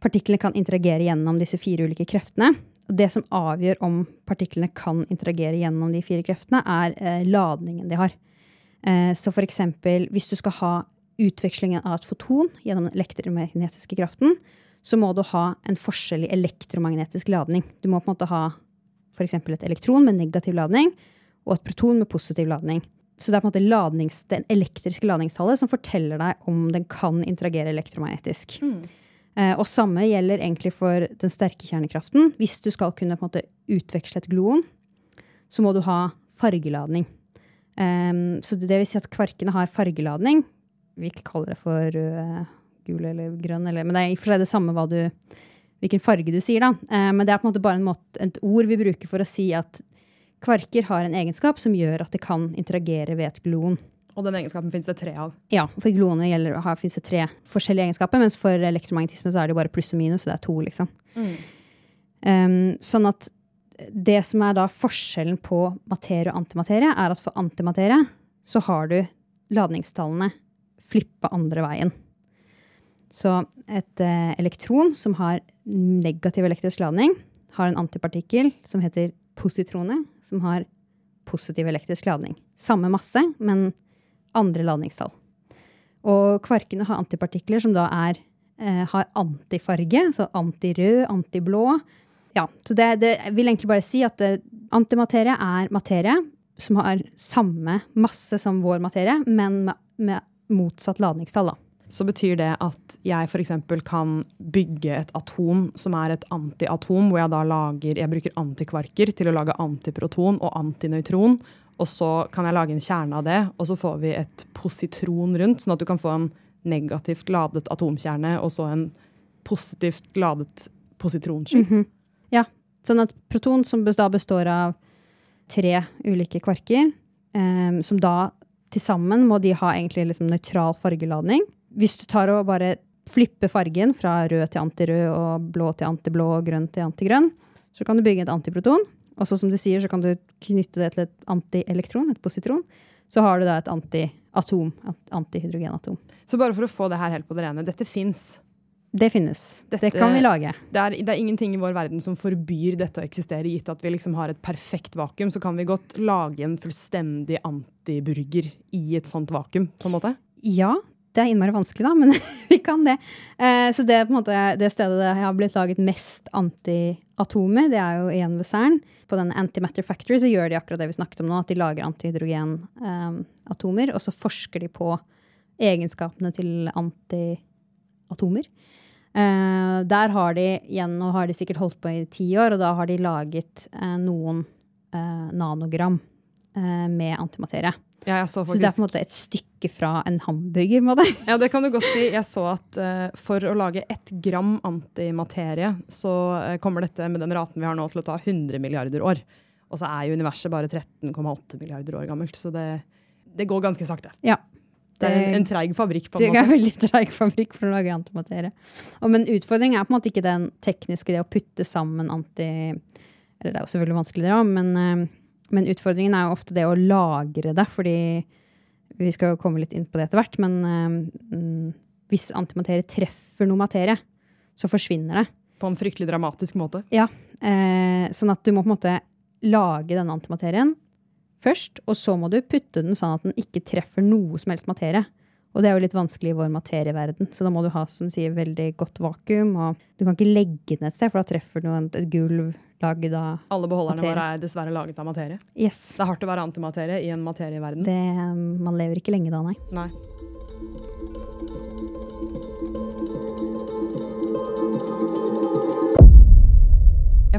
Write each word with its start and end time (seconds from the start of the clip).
Partiklene 0.00 0.40
kan 0.40 0.54
interagere 0.56 1.04
gjennom 1.04 1.36
disse 1.40 1.58
fire 1.60 1.88
ulike 1.88 2.06
kreftene 2.08 2.54
det 2.88 3.08
som 3.12 3.24
avgjør 3.32 3.80
om 3.84 4.02
partiklene 4.28 4.68
kan 4.76 5.04
interagere 5.08 5.56
gjennom 5.60 5.92
de 5.94 6.02
fire 6.04 6.24
kreftene, 6.26 6.60
er 6.64 6.96
eh, 7.00 7.22
ladningen 7.28 7.88
de 7.88 7.98
har. 7.98 8.16
Eh, 8.84 9.12
så 9.16 9.32
eksempel, 9.40 10.08
hvis 10.12 10.28
du 10.32 10.36
skal 10.36 10.58
ha 10.60 10.74
utvekslingen 11.20 11.84
av 11.84 12.00
et 12.00 12.08
foton 12.08 12.50
gjennom 12.66 12.88
den 12.88 12.96
elektromagnetiske 12.98 13.96
kraften, 13.96 14.36
så 14.84 14.98
må 15.00 15.12
du 15.16 15.22
ha 15.30 15.54
en 15.64 15.78
forskjell 15.80 16.26
i 16.26 16.32
elektromagnetisk 16.34 17.30
ladning. 17.32 17.64
Du 17.80 17.88
må 17.88 18.02
på 18.02 18.10
en 18.10 18.16
måte 18.16 18.28
ha 18.28 18.42
f.eks. 19.14 19.38
et 19.38 19.64
elektron 19.64 20.04
med 20.04 20.18
negativ 20.18 20.56
ladning 20.58 20.90
og 21.46 21.56
et 21.56 21.64
proton 21.64 22.02
med 22.02 22.10
positiv 22.10 22.50
ladning. 22.50 22.82
Så 23.16 23.30
det 23.30 23.38
er 23.38 23.44
på 23.44 23.48
en 23.48 23.52
måte 23.52 23.62
ladnings, 23.62 24.24
den 24.28 24.44
elektriske 24.50 25.06
ladningstallet 25.06 25.60
som 25.60 25.70
forteller 25.70 26.20
deg 26.20 26.48
om 26.50 26.66
den 26.74 26.84
kan 26.90 27.22
interagere 27.24 27.70
elektromagnetisk. 27.70 28.58
Mm. 28.60 28.82
Eh, 29.34 29.54
og 29.58 29.66
samme 29.66 30.06
gjelder 30.06 30.42
egentlig 30.42 30.70
for 30.76 31.06
den 31.20 31.32
sterke 31.32 31.66
kjernekraften. 31.66 32.32
Hvis 32.38 32.60
du 32.62 32.70
skal 32.74 32.94
kunne 32.96 33.18
måte, 33.20 33.42
utveksle 33.70 34.22
et 34.22 34.30
gluon, 34.30 34.62
så 35.50 35.64
må 35.64 35.74
du 35.74 35.82
ha 35.86 36.08
fargeladning. 36.34 37.06
Um, 37.74 38.38
så 38.46 38.54
det 38.58 38.70
vil 38.70 38.86
si 38.86 38.98
at 39.00 39.10
kvarkene 39.10 39.54
har 39.54 39.70
fargeladning. 39.70 40.44
Vi 40.94 41.10
ikke 41.10 41.26
kaller 41.26 41.54
det 41.54 41.58
for 41.58 41.90
rød, 41.90 42.44
gul 42.86 43.08
eller 43.08 43.32
grønn, 43.40 43.66
eller, 43.66 43.86
men 43.86 43.96
det 43.96 44.04
er 44.04 44.12
i 44.12 44.14
og 44.14 44.20
for 44.22 44.34
seg 44.34 44.44
det 44.44 44.50
samme 44.50 44.86
du, 44.90 44.98
hvilken 45.82 46.02
farge 46.02 46.30
du 46.30 46.38
sier. 46.42 46.62
da. 46.62 46.70
Uh, 46.86 47.10
men 47.16 47.24
det 47.24 47.34
er 47.34 47.42
på 47.42 47.48
en 47.48 47.50
måte 47.50 47.64
bare 47.64 47.80
en 47.80 47.88
måte, 47.88 48.06
et 48.22 48.38
ord 48.46 48.70
vi 48.70 48.78
bruker 48.78 49.10
for 49.10 49.22
å 49.22 49.28
si 49.28 49.48
at 49.56 49.82
kvarker 50.44 50.86
har 50.90 51.06
en 51.06 51.16
egenskap 51.16 51.58
som 51.62 51.74
gjør 51.74 52.04
at 52.04 52.14
det 52.14 52.22
kan 52.22 52.50
interagere 52.54 53.16
ved 53.18 53.32
et 53.32 53.42
gluon. 53.46 53.78
Og 54.14 54.22
den 54.22 54.36
egenskapen 54.38 54.70
finnes 54.70 54.86
det 54.86 54.96
tre 55.00 55.14
av? 55.18 55.32
Ja, 55.50 55.66
for 55.74 55.90
gluoner 55.90 56.28
gjelder, 56.28 56.60
har, 56.62 56.78
finnes 56.78 56.98
det 57.00 57.04
tre 57.08 57.24
forskjellige 57.50 57.90
egenskaper. 57.90 58.20
Mens 58.22 58.36
for 58.38 58.66
elektromagnetisme 58.70 59.32
så 59.34 59.42
er 59.42 59.50
det 59.50 59.56
bare 59.58 59.72
pluss 59.74 59.90
og 59.94 60.00
minus, 60.00 60.22
så 60.22 60.30
det 60.30 60.36
er 60.36 60.44
to. 60.44 60.54
liksom. 60.62 60.90
Mm. 61.18 61.32
Um, 62.24 62.54
sånn 62.84 63.10
at 63.10 63.28
det 63.90 64.20
som 64.26 64.44
er 64.46 64.54
da 64.54 64.68
forskjellen 64.70 65.40
på 65.42 65.66
materie 65.90 66.30
og 66.30 66.44
antimaterie, 66.44 66.92
er 66.94 67.14
at 67.14 67.20
for 67.20 67.34
antimaterie 67.40 67.98
så 68.46 68.62
har 68.68 68.88
du 68.92 68.98
ladningstallene 69.54 70.30
flippa 70.84 71.32
andre 71.34 71.64
veien. 71.66 71.94
Så 73.14 73.40
et 73.66 74.02
uh, 74.02 74.32
elektron 74.38 74.94
som 74.98 75.18
har 75.18 75.42
negativ 75.66 76.46
elektrisk 76.46 76.82
ladning, 76.82 77.14
har 77.58 77.70
en 77.70 77.78
antipartikkel 77.82 78.52
som 78.66 78.82
heter 78.82 79.12
positrone, 79.38 80.00
som 80.22 80.42
har 80.46 80.66
positiv 81.26 81.68
elektrisk 81.70 82.06
ladning. 82.06 82.34
Samme 82.58 82.90
masse, 82.92 83.22
men 83.38 83.72
andre 84.38 84.66
ladningstall. 84.66 85.12
Og 86.04 86.42
kvarkene 86.44 86.86
har 86.88 87.00
antipartikler 87.00 87.62
som 87.64 87.74
da 87.76 87.86
er, 88.08 88.20
eh, 88.60 88.84
har 88.90 89.08
antifarge, 89.16 90.12
så 90.12 90.28
antirød, 90.32 91.06
antiblå. 91.08 91.80
ja, 92.34 92.48
så 92.66 92.74
det, 92.74 93.00
det 93.00 93.18
vil 93.32 93.46
egentlig 93.46 93.70
bare 93.70 93.82
si 93.82 94.02
at 94.02 94.18
det, 94.18 94.42
antimaterie 94.74 95.36
er 95.38 95.70
materie 95.70 96.16
som 96.58 96.76
har 96.76 97.02
samme 97.16 97.80
masse 97.94 98.38
som 98.38 98.60
vår 98.62 98.78
materie, 98.82 99.22
men 99.26 99.64
med, 99.64 99.74
med 99.96 100.20
motsatt 100.48 101.00
ladningstall. 101.00 101.52
da. 101.52 101.56
Så 101.88 102.04
betyr 102.06 102.38
det 102.40 102.50
at 102.64 102.96
jeg 103.04 103.28
f.eks. 103.28 103.52
kan 103.86 104.22
bygge 104.38 104.96
et 104.96 105.10
atom 105.14 105.66
som 105.78 105.96
er 105.98 106.14
et 106.14 106.24
antiatom, 106.32 107.10
hvor 107.10 107.20
jeg 107.20 107.32
da 107.34 107.42
lager 107.46 108.00
Jeg 108.00 108.10
bruker 108.10 108.38
antikvarker 108.40 109.12
til 109.12 109.30
å 109.30 109.34
lage 109.36 109.56
antiproton 109.62 110.40
og 110.40 110.56
antinøytron. 110.58 111.38
Og 111.82 111.88
så 111.90 112.10
kan 112.30 112.46
jeg 112.46 112.54
lage 112.54 112.74
en 112.74 112.82
kjerne 112.82 113.18
av 113.18 113.24
det, 113.26 113.40
og 113.58 113.66
så 113.66 113.76
får 113.78 113.96
vi 114.04 114.12
et 114.14 114.44
positron 114.54 115.34
rundt. 115.40 115.64
Sånn 115.64 115.74
at 115.74 115.82
du 115.82 115.88
kan 115.88 115.98
få 116.00 116.12
en 116.12 116.28
negativt 116.64 117.28
ladet 117.32 117.66
atomkjerne 117.72 118.38
og 118.40 118.52
så 118.54 118.68
en 118.70 118.84
positivt 119.44 120.06
ladet 120.16 120.68
positronsky. 121.02 121.64
Mhm. 121.64 121.84
Ja, 122.32 122.44
sånn 122.86 123.02
at 123.02 123.12
proton 123.28 123.64
som 123.64 123.84
da 123.84 124.08
består 124.08 124.48
av 124.48 124.74
tre 125.48 125.84
ulike 126.04 126.40
kvarker, 126.40 126.92
eh, 127.34 127.82
som 127.82 128.00
da 128.00 128.30
til 128.70 128.80
sammen 128.80 129.26
må 129.28 129.40
de 129.40 129.52
ha 129.52 129.74
egentlig 129.74 130.08
liksom 130.08 130.30
nøytral 130.30 130.74
fargeladning. 130.74 131.44
Hvis 131.76 131.98
du 132.00 132.06
tar 132.06 132.30
og 132.32 132.46
bare 132.46 132.76
flipper 133.10 133.50
fargen 133.52 133.92
fra 133.94 134.24
rød 134.30 134.50
til 134.50 134.62
antirød 134.62 135.06
og 135.12 135.52
blå 135.52 135.72
til 135.76 135.90
antiblå 135.90 136.38
og 136.38 136.46
grønn 136.46 136.68
til 136.72 136.86
antigrønn, 136.86 137.30
så 137.74 137.84
kan 137.84 137.98
du 137.98 138.02
bygge 138.06 138.22
et 138.22 138.32
antiproton. 138.32 138.86
Og 139.18 139.26
så 139.30 139.38
som 139.38 139.50
du 139.52 139.56
sier, 139.60 139.80
så 139.80 139.88
kan 139.90 140.00
du 140.02 140.14
knytte 140.42 140.80
det 140.82 140.92
til 140.94 141.04
et 141.06 141.12
antielektron, 141.30 142.10
et 142.10 142.20
positron. 142.24 142.64
Så 143.12 143.22
har 143.22 143.38
du 143.38 143.44
da 143.46 143.58
et 143.60 143.68
antiatom, 143.70 144.72
et 144.88 145.12
antihydrogenatom. 145.14 145.98
Så 146.26 146.38
bare 146.40 146.54
for 146.56 146.64
å 146.66 146.70
få 146.72 146.88
det 146.90 146.98
her 146.98 147.12
helt 147.14 147.28
på 147.28 147.36
det 147.36 147.44
rene, 147.46 147.64
dette 147.66 147.84
fins. 147.86 148.40
Det 148.94 149.08
finnes. 149.10 149.64
Dette- 149.70 149.90
det 149.90 149.98
kan 149.98 150.12
vi 150.14 150.20
lage. 150.22 150.52
Det 150.70 150.78
er, 150.80 150.90
det 151.02 151.08
er 151.14 151.18
ingenting 151.18 151.54
i 151.54 151.58
vår 151.58 151.72
verden 151.74 152.00
som 152.00 152.14
forbyr 152.16 152.76
dette 152.78 153.02
å 153.02 153.04
eksistere, 153.06 153.42
gitt 153.50 153.68
at 153.68 153.82
vi 153.82 153.90
liksom 153.90 154.14
har 154.14 154.30
et 154.30 154.40
perfekt 154.42 154.94
vakuum. 154.94 155.30
Så 155.34 155.40
kan 155.42 155.56
vi 155.58 155.64
godt 155.66 155.96
lage 155.98 156.44
en 156.46 156.56
fullstendig 156.56 157.38
antiburger 157.44 158.46
i 158.72 158.96
et 158.96 159.06
sånt 159.10 159.30
vakuum, 159.34 159.66
på 159.82 159.90
en 159.90 159.94
måte. 159.96 160.12
Ja, 160.46 160.76
det 161.14 161.22
er 161.22 161.28
innmari 161.30 161.52
vanskelig, 161.54 161.84
da, 161.86 161.92
men 161.94 162.10
vi 162.50 162.58
kan 162.64 162.80
det. 162.86 162.96
Eh, 163.38 163.70
så 163.74 163.82
det 163.86 163.94
er 163.96 164.06
på 164.08 164.12
en 164.14 164.20
måte 164.20 164.56
det 164.58 164.70
stedet 164.74 164.98
det 164.98 165.20
har 165.20 165.34
blitt 165.38 165.54
laget 165.54 165.78
mest 165.82 166.28
antiatomer, 166.34 167.68
det 167.70 167.80
er 167.80 167.94
jo 168.00 168.06
igjen 168.10 168.38
ved 168.40 168.46
CERN. 168.48 168.80
På 169.10 169.16
den 169.20 169.36
Antimatter 169.36 169.84
Factory 169.86 170.16
så 170.20 170.30
gjør 170.30 170.48
de 170.50 170.58
akkurat 170.58 170.80
det 170.80 170.90
vi 170.90 170.96
snakket 170.96 171.20
om 171.22 171.28
nå, 171.30 171.36
at 171.42 171.50
de 171.50 171.60
lager 171.60 171.86
antihydrogenatomer, 171.86 173.86
og 173.94 174.00
så 174.02 174.10
forsker 174.16 174.58
de 174.64 174.68
på 174.72 174.88
egenskapene 175.62 176.30
til 176.34 176.50
antiatomer. 176.72 178.44
Eh, 179.14 179.78
der 179.86 180.08
har 180.16 180.30
de 180.34 180.46
igjen, 180.66 180.98
nå 180.98 181.06
har 181.14 181.24
de 181.30 181.36
sikkert 181.36 181.62
holdt 181.62 181.78
på 181.84 181.88
i 181.92 182.10
ti 182.10 182.26
år, 182.40 182.50
og 182.56 182.60
da 182.64 182.70
har 182.80 182.86
de 182.90 182.96
laget 182.98 183.68
eh, 183.70 183.98
noen 184.02 184.38
eh, 184.90 185.28
nanogram 185.30 186.00
eh, 186.56 186.88
med 186.90 187.14
antimaterie. 187.20 187.72
Ja, 188.04 188.20
jeg 188.20 188.30
så 188.32 188.44
Så 188.44 188.56
det 188.60 188.68
er 188.68 188.74
på 188.76 188.82
en 188.82 188.86
måte 188.86 189.00
et 189.00 189.14
stykke 189.14 189.70
fra 189.72 189.90
en 190.08 190.18
hamburger. 190.26 190.82
Må 190.84 190.96
det. 190.98 191.06
Ja, 191.28 191.38
det 191.40 191.48
kan 191.52 191.64
du 191.64 191.70
godt 191.72 191.86
si. 191.88 192.08
Jeg 192.12 192.24
så 192.28 192.46
at 192.52 192.80
uh, 192.80 193.06
for 193.18 193.44
å 193.48 193.54
lage 193.56 193.84
ett 193.88 194.12
gram 194.24 194.58
antimaterie, 194.66 195.72
så 195.88 196.12
uh, 196.36 196.56
kommer 196.62 196.84
dette 196.84 197.08
med 197.08 197.24
den 197.24 197.32
raten 197.36 197.62
vi 197.62 197.68
har 197.68 197.78
nå 197.78 197.86
til 197.92 198.02
å 198.02 198.06
ta 198.06 198.18
100 198.20 198.60
milliarder 198.62 199.04
år. 199.04 199.22
Og 199.72 199.80
så 199.80 199.88
er 199.88 200.08
jo 200.08 200.18
universet 200.18 200.52
bare 200.52 200.68
13,8 200.70 201.60
milliarder 201.62 201.96
år 201.98 202.10
gammelt, 202.10 202.36
så 202.38 202.52
det, 202.54 202.68
det 203.34 203.48
går 203.50 203.64
ganske 203.64 203.88
sakte. 203.88 204.12
Ja. 204.26 204.38
Det 205.00 205.08
er 205.10 205.24
en, 205.24 205.40
en 205.40 205.48
treig 205.48 205.72
fabrikk, 205.74 206.06
på 206.12 206.20
det 206.20 206.28
en 206.28 206.36
er 206.36 206.44
måte. 206.44 206.46
en 206.46 206.54
veldig 206.54 206.74
treig 206.84 207.10
fabrikk 207.12 207.56
for 207.56 207.66
å 207.66 207.72
lage 207.74 207.90
antimaterie. 207.90 208.52
Og, 209.00 209.08
men 209.10 209.26
utfordringen 209.26 209.80
er 209.80 209.88
på 209.88 209.90
en 209.90 209.96
måte 209.96 210.12
ikke 210.12 210.22
den 210.24 210.48
tekniske, 210.64 211.10
det 211.12 211.24
å 211.24 211.28
putte 211.28 211.66
sammen 211.66 212.12
anti... 212.14 212.46
Eller 213.40 213.50
det 213.50 213.58
er 213.58 213.64
jo 213.64 213.72
selvfølgelig 213.72 213.98
vanskelig, 213.98 214.24
det 214.24 214.36
òg, 214.36 214.52
men, 214.54 214.70
eh, 214.78 215.02
men 215.54 215.68
utfordringen 215.70 216.16
er 216.16 216.26
jo 216.26 216.34
ofte 216.34 216.56
det 216.56 216.66
å 216.66 216.76
lagre 216.78 217.54
det, 217.56 217.66
fordi 217.70 217.96
vi 218.98 219.14
skal 219.14 219.34
jo 219.34 219.40
komme 219.40 219.62
litt 219.62 219.74
inn 219.74 219.86
på 219.86 219.98
det 219.98 220.08
etter 220.08 220.20
hvert, 220.20 220.38
men 220.42 220.58
mm, 220.64 221.72
hvis 222.12 222.28
antimaterie 222.36 222.86
treffer 222.86 223.48
noe 223.48 223.62
materie, 223.64 223.96
så 224.58 224.70
forsvinner 224.70 225.22
det. 225.22 225.26
På 225.58 225.70
en 225.70 225.78
fryktelig 225.78 226.06
dramatisk 226.10 226.58
måte. 226.60 226.84
Ja, 226.94 227.08
eh, 227.40 228.06
sånn 228.14 228.32
at 228.34 228.42
du 228.44 228.52
må 228.54 228.62
på 228.62 228.70
en 228.70 228.74
måte 228.76 228.96
lage 229.44 229.94
denne 229.94 230.14
antimaterien 230.14 230.74
først, 231.44 231.82
og 231.88 231.98
så 231.98 232.14
må 232.18 232.30
du 232.32 232.40
putte 232.40 232.82
den 232.84 232.96
sånn 232.98 233.18
at 233.18 233.26
den 233.26 233.36
ikke 233.40 233.62
treffer 233.66 234.04
noe 234.04 234.40
som 234.40 234.54
helst 234.54 234.68
materie. 234.70 235.04
Og 235.54 235.62
det 235.62 235.70
er 235.70 235.76
jo 235.76 235.84
litt 235.84 235.94
vanskelig 235.94 236.32
i 236.32 236.36
vår 236.38 236.50
materieverden, 236.50 237.28
så 237.30 237.46
da 237.46 237.52
må 237.54 237.62
du 237.62 237.70
ha 237.70 237.84
som 237.90 238.08
du 238.08 238.14
sier, 238.14 238.34
veldig 238.34 238.72
godt 238.80 238.98
vakuum. 239.04 239.52
Og 239.54 239.82
du 239.94 240.02
kan 240.02 240.16
ikke 240.16 240.32
legge 240.32 240.78
den 240.80 240.88
et 240.88 240.96
sted, 240.96 241.12
for 241.12 241.20
da 241.20 241.28
treffer 241.28 241.62
du 241.62 241.68
et 241.70 242.08
gulv 242.10 242.56
laget 242.84 243.16
av 243.18 243.44
Alle 243.54 243.70
beholderne 243.70 244.00
Materie. 244.00 244.14
våre 244.14 244.30
er 244.34 244.42
dessverre 244.44 244.74
laget 244.74 244.98
av 245.00 245.08
materie. 245.08 245.40
Yes. 245.56 245.94
Det 245.96 246.04
er 246.04 246.12
hardt 246.12 246.26
å 246.26 246.30
være 246.30 246.48
antimaterie 246.50 247.00
i 247.04 247.12
en 247.14 247.24
materieverden. 247.24 247.86
Det, 247.86 248.00
man 248.64 248.78
lever 248.80 249.00
ikke 249.00 249.16
lenge 249.16 249.32
da, 249.34 249.42
nei. 249.44 249.56
Nei. 249.74 249.90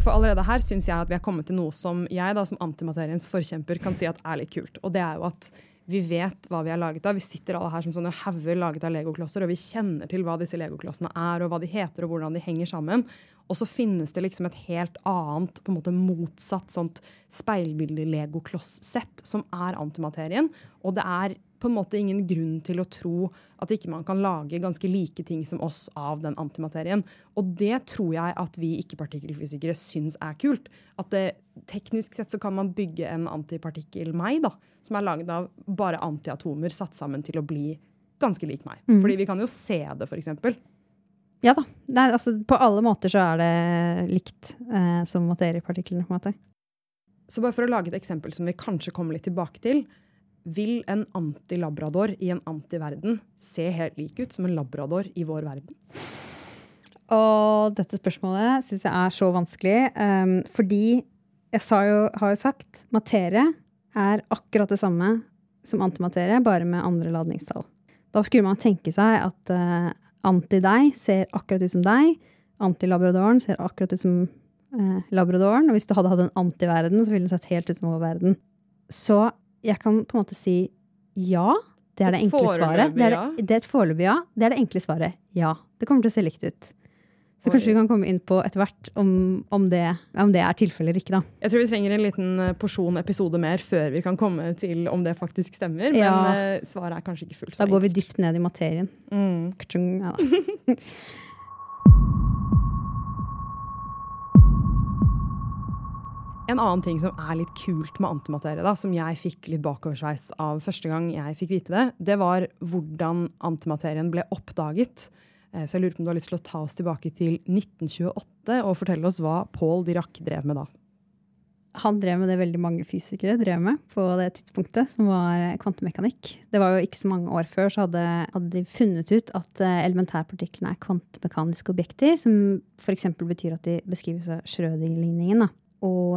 For 0.06 0.14
allerede 0.14 0.44
her 0.46 0.62
syns 0.62 0.86
jeg 0.86 1.02
at 1.02 1.10
vi 1.10 1.16
er 1.18 1.22
kommet 1.24 1.48
til 1.50 1.58
noe 1.58 1.74
som 1.74 2.04
jeg 2.14 2.36
da 2.38 2.44
som 2.46 2.60
antimateriens 2.62 3.26
forkjemper 3.26 3.80
kan 3.82 3.96
si 3.98 4.06
at 4.06 4.20
er 4.22 4.38
litt 4.38 4.52
kult. 4.54 4.78
Og 4.86 4.94
det 4.94 5.02
er 5.02 5.18
jo 5.18 5.26
at 5.32 5.48
vi 5.90 6.02
vet 6.06 6.46
hva 6.50 6.60
vi 6.66 6.74
er 6.74 6.78
laget 6.82 7.06
av. 7.10 7.18
Vi 7.18 7.24
sitter 7.26 7.58
alle 7.58 7.72
her 7.74 7.86
som 7.86 7.94
sånne 7.96 8.12
hauger 8.24 8.58
laget 8.58 8.86
av 8.86 8.94
legoklosser, 8.94 9.46
og 9.46 9.50
vi 9.50 9.58
kjenner 9.58 10.10
til 10.10 10.26
hva 10.26 10.38
disse 10.42 10.58
legoklossene 10.62 11.10
er, 11.10 11.46
og 11.46 11.50
hva 11.50 11.60
de 11.62 11.70
heter, 11.70 12.06
og 12.06 12.14
hvordan 12.14 12.38
de 12.38 12.44
henger 12.46 12.70
sammen. 12.70 13.06
Og 13.46 13.60
så 13.60 13.68
finnes 13.70 14.14
det 14.16 14.24
liksom 14.26 14.48
et 14.50 14.58
helt 14.66 14.98
annet, 15.06 15.62
på 15.64 15.72
en 15.72 15.78
måte 15.78 15.94
motsatt 15.94 16.74
sånt 16.74 17.02
speilbilde-legokloss-sett, 17.34 19.22
som 19.24 19.46
er 19.54 19.78
antimaterien. 19.78 20.50
Og 20.82 20.96
det 20.98 21.06
er 21.06 21.36
på 21.62 21.70
en 21.70 21.76
måte 21.78 21.98
ingen 21.98 22.20
grunn 22.28 22.58
til 22.66 22.82
å 22.82 22.88
tro 22.90 23.30
at 23.64 23.72
ikke 23.74 23.90
man 23.90 24.04
kan 24.06 24.20
lage 24.22 24.60
ganske 24.62 24.90
like 24.92 25.24
ting 25.26 25.46
som 25.48 25.62
oss 25.66 25.88
av 25.98 26.22
den 26.26 26.36
antimaterien. 26.42 27.02
Og 27.40 27.56
det 27.58 27.80
tror 27.94 28.12
jeg 28.18 28.36
at 28.42 28.60
vi 28.62 28.76
ikke-partikkelfysikere 28.84 29.78
syns 29.78 30.20
er 30.22 30.36
kult. 30.42 30.70
At 31.02 31.10
det, 31.16 31.26
teknisk 31.72 32.18
sett 32.18 32.34
så 32.34 32.42
kan 32.42 32.58
man 32.58 32.74
bygge 32.76 33.08
en 33.10 33.30
antipartikkel 33.32 34.14
meg, 34.18 34.44
da, 34.46 34.54
som 34.86 35.00
er 35.00 35.08
laget 35.08 35.32
av 35.34 35.50
bare 35.66 36.02
antiatomer 36.06 36.74
satt 36.74 36.98
sammen 36.98 37.26
til 37.26 37.40
å 37.42 37.46
bli 37.46 37.74
ganske 38.22 38.48
lik 38.48 38.66
meg. 38.68 38.84
Fordi 38.88 39.18
vi 39.20 39.28
kan 39.28 39.42
jo 39.42 39.50
se 39.50 39.82
det, 39.98 40.10
eksempel. 40.18 40.58
Ja 41.46 41.54
da. 41.54 41.62
Nei, 41.94 42.08
altså, 42.10 42.34
på 42.48 42.58
alle 42.58 42.82
måter 42.86 43.12
så 43.14 43.22
er 43.22 43.42
det 43.42 44.10
likt 44.10 44.56
eh, 44.66 45.04
som 45.06 45.28
materiepartiklene. 45.30 46.06
på 46.08 46.14
en 46.14 46.18
måte. 46.18 46.34
Så 47.30 47.42
bare 47.42 47.54
for 47.54 47.66
å 47.66 47.72
lage 47.72 47.92
et 47.92 48.00
eksempel 48.00 48.34
som 48.34 48.50
vi 48.50 48.56
kanskje 48.58 48.94
kommer 48.96 49.14
litt 49.14 49.28
tilbake 49.30 49.62
til. 49.62 49.84
Vil 50.46 50.80
en 50.90 51.04
antilabrador 51.18 52.16
i 52.22 52.32
en 52.34 52.42
antiverden 52.50 53.20
se 53.38 53.68
helt 53.74 53.98
lik 53.98 54.20
ut 54.20 54.34
som 54.34 54.46
en 54.46 54.56
labrador 54.58 55.10
i 55.14 55.26
vår 55.26 55.46
verden? 55.46 55.78
Og 57.14 57.76
dette 57.78 58.00
spørsmålet 58.02 58.66
syns 58.66 58.86
jeg 58.86 58.94
er 58.94 59.14
så 59.14 59.30
vanskelig, 59.34 59.78
um, 59.94 60.40
fordi 60.54 61.04
jeg 61.54 61.62
sa 61.62 61.84
jo, 61.86 62.00
har 62.18 62.34
jo 62.34 62.40
sagt 62.42 62.86
materie 62.94 63.46
er 63.96 64.24
akkurat 64.34 64.70
det 64.74 64.80
samme 64.82 65.12
som 65.66 65.84
antimaterie, 65.86 66.42
bare 66.46 66.66
med 66.66 66.82
andre 66.86 67.14
ladningstall. 67.14 67.66
Da 68.14 68.24
skulle 68.26 68.46
man 68.46 68.58
tenke 68.62 68.94
seg 68.94 69.22
at 69.22 69.54
uh, 69.54 69.94
anti-deg 70.26 70.96
ser 70.98 71.28
akkurat 71.36 71.64
ut 71.66 71.76
som 71.76 71.86
deg, 71.86 72.16
Anti-labradoren 72.64 73.42
ser 73.44 73.60
akkurat 73.60 73.94
ut 73.94 74.00
som 74.00 74.20
eh, 74.24 75.00
labradoren, 75.16 75.68
og 75.70 75.76
hvis 75.76 75.88
du 75.90 75.96
hadde 75.98 76.12
hatt 76.14 76.24
en 76.24 76.36
antiverden, 76.40 77.02
så 77.04 77.12
ville 77.12 77.28
den 77.28 77.34
sett 77.34 77.50
helt 77.52 77.70
ut 77.70 77.78
som 77.78 77.90
vår 77.92 78.04
verden. 78.04 78.38
Så 78.88 79.26
jeg 79.66 79.82
kan 79.82 80.04
på 80.06 80.16
en 80.16 80.24
måte 80.24 80.38
si 80.38 80.58
ja. 81.16 81.50
Det 81.96 82.04
er 82.04 82.12
Et 82.12 82.18
det 82.18 82.24
enkle 82.26 82.48
svaret. 82.52 82.96
Det 82.96 83.04
er, 83.08 83.14
det, 83.16 83.44
det 83.48 83.56
er 83.56 83.62
et 83.62 83.68
foreløpig 83.72 84.04
ja. 84.08 84.16
Det 84.36 84.48
er 84.48 84.54
det 84.54 84.60
enkle 84.60 84.82
svaret. 84.84 85.20
Ja. 85.36 85.54
Det 85.80 85.88
kommer 85.88 86.04
til 86.04 86.12
å 86.12 86.16
se 86.16 86.24
likt 86.26 86.44
ut. 86.44 86.72
Så 87.44 87.52
kanskje 87.52 87.74
vi 87.74 87.76
kan 87.78 87.90
komme 87.90 88.08
inn 88.10 88.22
på 88.24 88.40
etter 88.42 88.62
hvert 88.62 88.90
om, 88.98 89.10
om, 89.54 89.68
det, 89.70 89.84
om 90.18 90.32
det 90.34 90.42
er 90.42 90.56
tilfellet 90.58 90.94
eller 90.94 91.02
ikke, 91.04 91.18
da. 91.18 91.22
Jeg 91.44 91.52
tror 91.52 91.62
vi 91.62 91.68
trenger 91.70 91.94
en 91.94 92.06
liten 92.06 92.42
eh, 92.42 92.56
porsjon 92.58 92.98
episode 93.02 93.42
mer 93.42 93.62
før 93.62 93.92
vi 93.94 94.02
kan 94.06 94.18
komme 94.18 94.48
til 94.58 94.88
om 94.90 95.04
det 95.06 95.18
faktisk 95.20 95.60
stemmer. 95.60 95.94
Men 95.94 96.32
eh, 96.32 96.66
svaret 96.66 96.98
er 96.98 97.06
kanskje 97.06 97.28
ikke 97.28 97.44
fullt 97.44 97.60
så 97.60 97.66
Da 97.66 97.70
går 97.70 97.86
vi 97.86 97.94
dypt 98.00 98.18
ned 98.24 98.40
i 98.40 98.42
materien. 98.42 98.90
Mm. 99.12 99.54
Kachung, 99.62 99.90
Ja, 100.02 100.16
da. 100.16 100.76
En 106.46 106.60
annen 106.62 106.84
ting 106.86 107.00
som 107.02 107.16
er 107.18 107.40
litt 107.40 107.52
kult 107.58 107.98
med 107.98 108.20
antimaterie, 108.20 108.62
da, 108.62 108.76
som 108.78 108.92
jeg 108.94 109.18
fikk 109.18 109.48
litt 109.50 109.64
bakoversveis 109.66 110.28
av 110.42 110.60
første 110.62 110.92
gang 110.92 111.08
jeg 111.10 111.38
fikk 111.40 111.54
vite 111.56 111.74
det, 111.74 111.86
det 112.12 112.18
var 112.22 112.46
hvordan 112.62 113.24
antimaterien 113.50 114.12
ble 114.14 114.28
oppdaget. 114.36 115.08
Eh, 115.56 115.66
Så 115.66 115.78
jeg 115.78 115.86
lurer 115.86 115.96
på 115.96 116.04
om 116.04 116.08
du 116.08 116.12
har 116.14 116.20
lyst 116.20 116.32
til 116.34 116.40
å 116.40 116.46
ta 116.46 116.64
oss 116.66 116.76
tilbake 116.78 117.12
til 117.16 117.38
1928 117.48 118.62
og 118.64 118.76
fortelle 118.78 119.08
oss 119.08 119.22
hva 119.24 119.46
Paul 119.56 119.86
Dirac 119.88 120.20
drev 120.22 120.46
med 120.46 120.60
da. 120.62 120.66
han 121.76 121.98
drev 122.00 122.22
med 122.22 122.30
det 122.32 122.38
veldig 122.40 122.60
mange 122.64 122.86
fysikere 122.88 123.34
drev 123.36 123.60
med 123.60 123.82
på 123.92 124.04
det 124.16 124.30
tidspunktet, 124.38 124.88
som 124.94 125.10
var 125.12 125.42
eh, 125.44 125.58
kvantemekanikk. 125.60 126.30
Det 126.52 126.60
var 126.62 126.76
jo 126.78 126.86
ikke 126.86 127.02
så 127.02 127.10
mange 127.12 127.34
år 127.36 127.50
før 127.52 127.68
så 127.68 127.84
hadde, 127.84 128.04
hadde 128.32 128.54
de 128.54 128.64
funnet 128.64 129.12
ut 129.12 129.34
at 129.36 129.60
eh, 129.64 129.82
elementærpartiklene 129.90 130.72
er 130.72 130.80
kvantemekaniske 130.80 131.74
objekter, 131.76 132.16
som 132.16 132.62
f.eks. 132.80 133.10
betyr 133.20 133.58
at 133.58 133.68
de 133.68 133.82
beskrives 133.92 134.30
av 134.32 134.46
Schrødinger-ligningen. 134.48 135.44
Og 135.84 136.16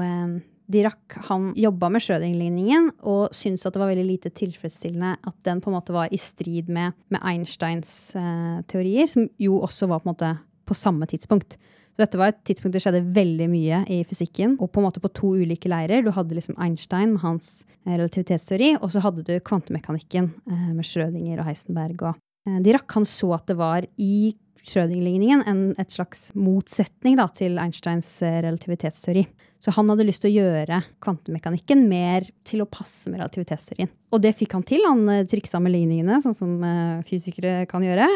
Dirac 0.69 1.17
han 1.31 1.53
jobba 1.57 1.89
med 1.93 2.05
Schrødinger-ligningen 2.05 2.91
og 3.09 3.33
syntes 3.37 3.65
at 3.65 3.73
det 3.73 3.81
var 3.81 3.89
veldig 3.89 4.05
lite 4.05 4.33
tilfredsstillende 4.37 5.15
at 5.17 5.39
den 5.49 5.63
på 5.65 5.71
en 5.71 5.79
måte 5.79 5.95
var 5.97 6.13
i 6.13 6.21
strid 6.21 6.69
med, 6.69 6.97
med 7.09 7.25
Einsteins 7.25 7.91
eh, 8.19 8.61
teorier, 8.69 9.09
som 9.09 9.25
jo 9.41 9.63
også 9.65 9.89
var 9.89 10.05
på 10.05 10.13
måte 10.13 10.35
på 10.69 10.77
samme 10.77 11.09
tidspunkt. 11.09 11.57
Så 11.99 12.05
dette 12.05 12.19
var 12.21 12.31
et 12.31 12.43
tidspunkt 12.47 12.77
det 12.77 12.83
skjedde 12.85 13.01
veldig 13.17 13.47
mye 13.51 13.81
i 13.91 14.03
fysikken, 14.07 14.59
og 14.63 14.69
på 14.71 14.79
en 14.79 14.87
måte 14.87 15.01
på 15.03 15.11
to 15.17 15.33
ulike 15.41 15.71
leirer. 15.73 16.05
Du 16.05 16.13
hadde 16.15 16.37
liksom 16.37 16.59
Einstein 16.63 17.17
med 17.17 17.25
hans 17.25 17.65
eh, 17.87 17.97
relativitetsteori, 17.97 18.75
og 18.79 18.93
så 18.93 19.03
hadde 19.03 19.25
du 19.27 19.33
kvantemekanikken 19.43 20.29
eh, 20.47 20.69
med 20.77 20.87
Schrødinger 20.87 21.41
og 21.41 21.49
Heisenberg. 21.49 22.05
Og 22.11 22.21
eh, 22.47 22.61
Dirac 22.63 22.87
han 22.95 23.09
så 23.09 23.33
at 23.41 23.49
det 23.51 23.57
var 23.59 23.89
i 23.97 24.37
Schrødinger-ligningen 24.67 25.45
en 25.49 25.61
et 25.79 25.93
slags 25.95 26.31
motsetning 26.39 27.19
da, 27.19 27.29
til 27.31 27.59
Einsteins 27.61 28.11
relativitetsteori. 28.23 29.27
Så 29.59 29.73
han 29.75 29.89
hadde 29.91 30.07
lyst 30.07 30.23
til 30.23 30.31
å 30.31 30.45
gjøre 30.45 30.77
kvantemekanikken 31.03 31.81
mer 31.91 32.27
til 32.47 32.63
å 32.63 32.69
passe 32.71 33.11
med 33.11 33.19
relativitetsteorien. 33.19 33.91
Og 34.15 34.23
det 34.23 34.31
fikk 34.39 34.55
han 34.55 34.65
til. 34.67 34.85
Han 34.87 35.03
eh, 35.11 35.25
triksa 35.29 35.59
med 35.63 35.75
ligningene, 35.75 36.21
sånn 36.23 36.37
som 36.37 36.53
uh, 36.63 37.01
fysikere 37.07 37.65
kan 37.71 37.83
gjøre. 37.83 38.07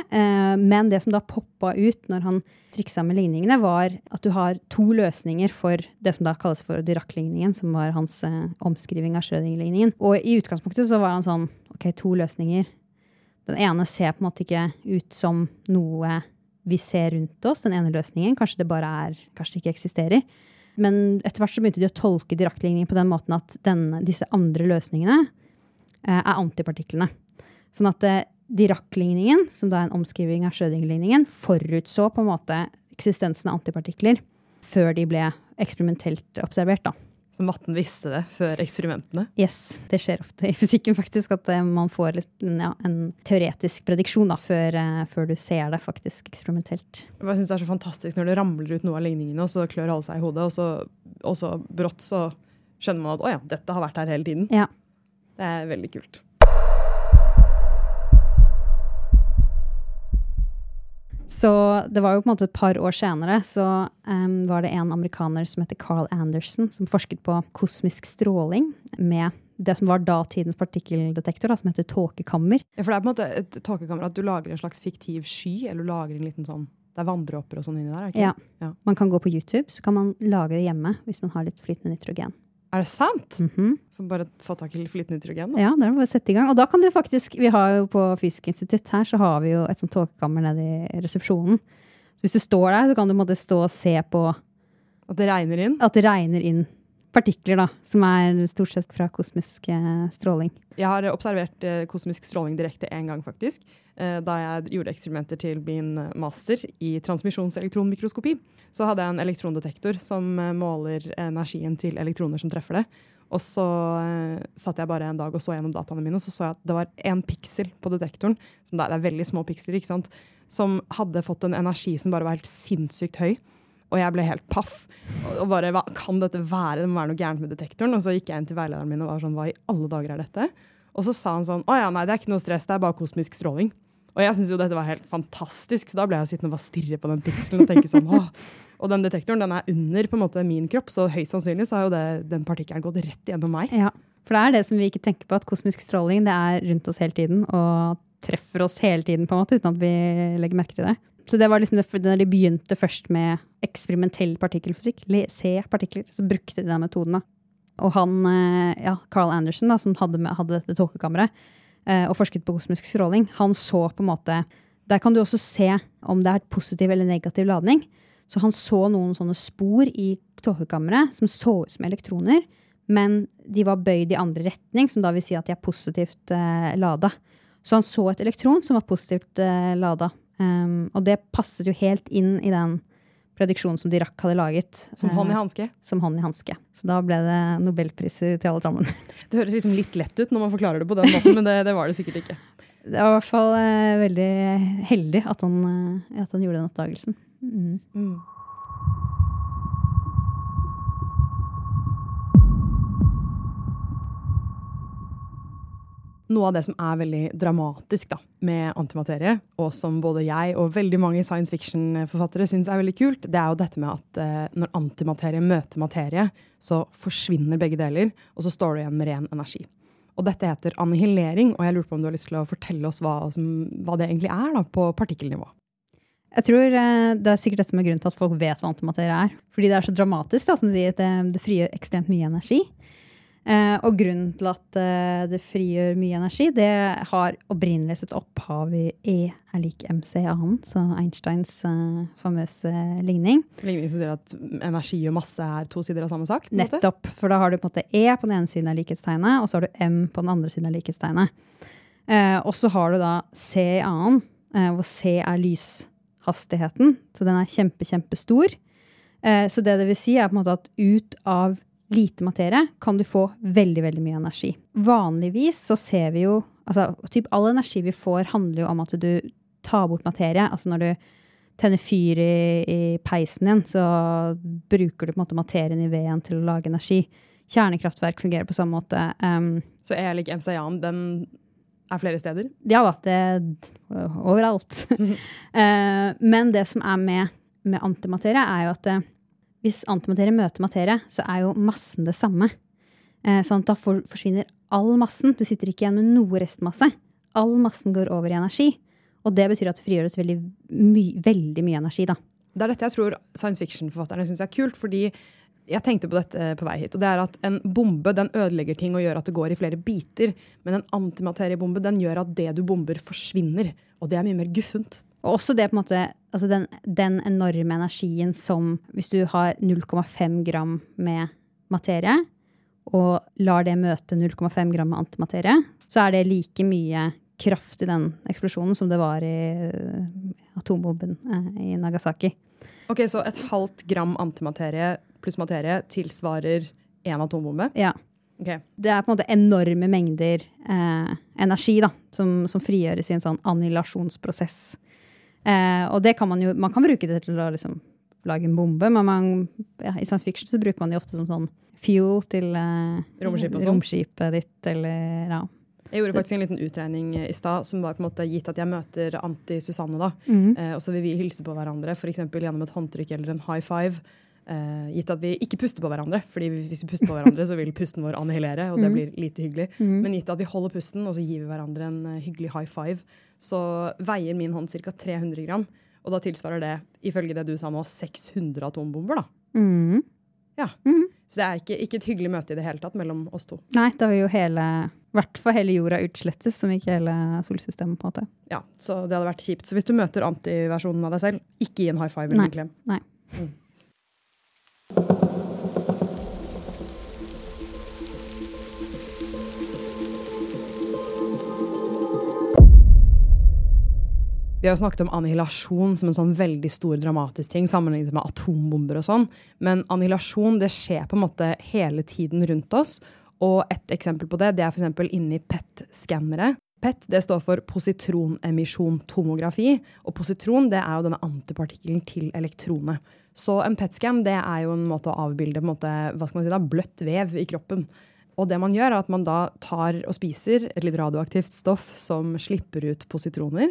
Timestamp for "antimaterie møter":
214.78-215.82, 289.90-290.64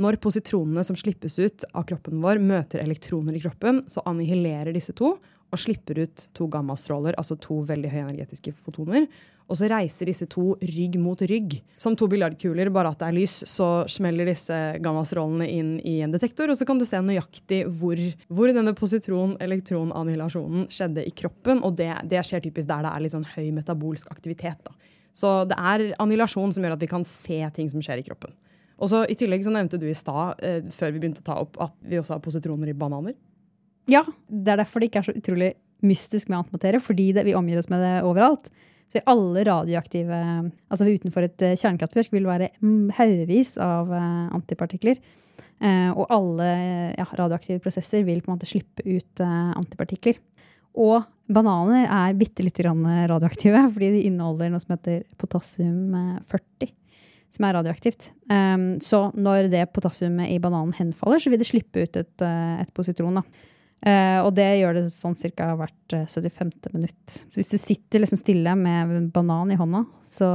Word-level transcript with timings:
Når 0.00 0.16
positronene 0.24 0.84
som 0.86 0.96
slippes 0.96 1.36
ut 1.40 1.66
av 1.76 1.84
kroppen 1.88 2.22
vår, 2.24 2.40
møter 2.40 2.80
elektroner 2.80 3.36
i 3.36 3.42
kroppen, 3.42 3.82
så 3.92 4.04
annihilerer 4.08 4.72
disse 4.72 4.94
to 4.96 5.16
og 5.52 5.60
slipper 5.60 6.00
ut 6.02 6.26
to 6.36 6.48
gammastråler, 6.50 7.16
altså 7.20 7.36
to 7.40 7.60
veldig 7.68 7.90
høyenergetiske 7.92 8.54
fotoner. 8.56 9.06
Og 9.50 9.58
så 9.58 9.68
reiser 9.68 10.08
disse 10.08 10.24
to 10.32 10.54
rygg 10.56 10.96
mot 11.02 11.20
rygg. 11.28 11.58
Som 11.80 11.96
to 11.98 12.06
biljardkuler, 12.08 12.70
bare 12.72 12.94
at 12.94 13.02
det 13.02 13.08
er 13.10 13.16
lys, 13.18 13.34
så 13.50 13.84
smeller 13.90 14.30
disse 14.30 14.56
gammastrålene 14.82 15.48
inn 15.50 15.74
i 15.88 15.98
en 16.04 16.14
detektor, 16.14 16.48
og 16.48 16.56
så 16.56 16.64
kan 16.68 16.80
du 16.80 16.86
se 16.88 17.00
nøyaktig 17.04 17.66
hvor, 17.68 18.00
hvor 18.32 18.52
denne 18.54 18.72
positron-elektron-annihilasjonen 18.78 20.70
skjedde 20.72 21.04
i 21.04 21.12
kroppen. 21.22 21.60
Og 21.66 21.76
det, 21.80 21.90
det 22.08 22.22
skjer 22.24 22.46
typisk 22.46 22.70
der 22.70 22.86
det 22.86 22.94
er 22.94 23.04
litt 23.04 23.16
sånn 23.16 23.28
høy 23.34 23.50
metabolsk 23.58 24.08
aktivitet. 24.14 24.62
Da. 24.64 24.96
Så 25.12 25.42
det 25.50 25.58
er 25.60 25.90
annihilasjon 26.00 26.54
som 26.56 26.64
gjør 26.64 26.78
at 26.78 26.86
vi 26.86 26.90
kan 26.94 27.04
se 27.04 27.42
ting 27.58 27.68
som 27.68 27.84
skjer 27.84 28.00
i 28.00 28.06
kroppen. 28.06 28.32
Og 28.82 28.88
så 28.90 29.04
I 29.04 29.18
tillegg 29.18 29.44
så 29.44 29.52
nevnte 29.54 29.78
du 29.78 29.84
i 29.90 29.94
stad, 29.94 30.40
eh, 30.42 30.64
før 30.74 30.94
vi 30.94 31.02
begynte 31.02 31.22
å 31.22 31.28
ta 31.28 31.36
opp, 31.38 31.60
at 31.60 31.76
vi 31.86 32.00
også 32.00 32.16
har 32.16 32.24
positroner 32.24 32.72
i 32.72 32.78
bananer. 32.78 33.14
Ja, 33.90 34.04
det 34.28 34.52
er 34.52 34.60
derfor 34.62 34.82
det 34.82 34.90
ikke 34.90 35.02
er 35.02 35.08
så 35.08 35.16
utrolig 35.16 35.52
mystisk 35.82 36.30
med 36.30 36.42
antimaterie, 36.42 36.82
fordi 36.82 37.10
det, 37.16 37.24
vi 37.26 37.34
omgir 37.34 37.58
oss 37.58 37.70
med 37.72 37.82
det 37.82 37.94
overalt. 38.06 38.50
Så 38.92 39.00
alle 39.08 39.44
radioaktive 39.48 40.18
Altså 40.68 40.84
utenfor 40.84 41.24
et 41.24 41.44
eh, 41.44 41.56
kjernekraftverk 41.56 42.12
vil 42.12 42.28
være 42.28 42.50
mm, 42.60 42.92
haugevis 42.98 43.54
av 43.62 43.92
eh, 43.96 44.26
antipartikler. 44.36 45.00
Eh, 45.62 45.88
og 45.94 46.12
alle 46.12 46.48
ja, 46.98 47.06
radioaktive 47.16 47.62
prosesser 47.64 48.04
vil 48.04 48.20
på 48.20 48.30
en 48.30 48.36
måte 48.36 48.50
slippe 48.50 48.84
ut 48.84 49.22
antipartikler. 49.22 50.20
Og 50.72 51.02
bananer 51.32 51.86
er 51.86 52.18
bitte 52.18 52.44
lite 52.44 52.64
grann 52.64 52.84
radioaktive, 53.08 53.64
fordi 53.74 53.92
de 53.96 54.04
inneholder 54.10 54.52
noe 54.52 54.62
som 54.62 54.76
heter 54.76 55.02
potassium-40. 55.20 56.72
Som 57.32 57.46
er 57.48 57.56
radioaktivt. 57.56 58.10
Så 58.84 58.98
når 59.16 59.46
det 59.48 59.62
potassiumet 59.72 60.28
i 60.34 60.36
bananen 60.42 60.74
henfaller, 60.76 61.22
så 61.22 61.30
vil 61.32 61.40
det 61.40 61.48
slippe 61.48 61.86
ut 61.86 61.96
et, 61.96 62.24
et 62.60 62.72
positron. 62.76 63.22
da. 63.22 63.48
Eh, 63.82 64.20
og 64.22 64.30
det 64.36 64.46
gjør 64.60 64.76
det 64.76 64.84
sånn 64.94 65.16
ca. 65.34 65.48
hvert 65.58 65.94
eh, 65.96 66.04
75. 66.06 66.52
minutt. 66.70 67.02
Så 67.10 67.40
hvis 67.40 67.50
du 67.50 67.58
sitter 67.58 68.04
liksom 68.04 68.20
stille 68.20 68.54
med 68.58 68.94
en 68.94 69.08
banan 69.10 69.50
i 69.50 69.58
hånda, 69.58 69.82
så 70.12 70.28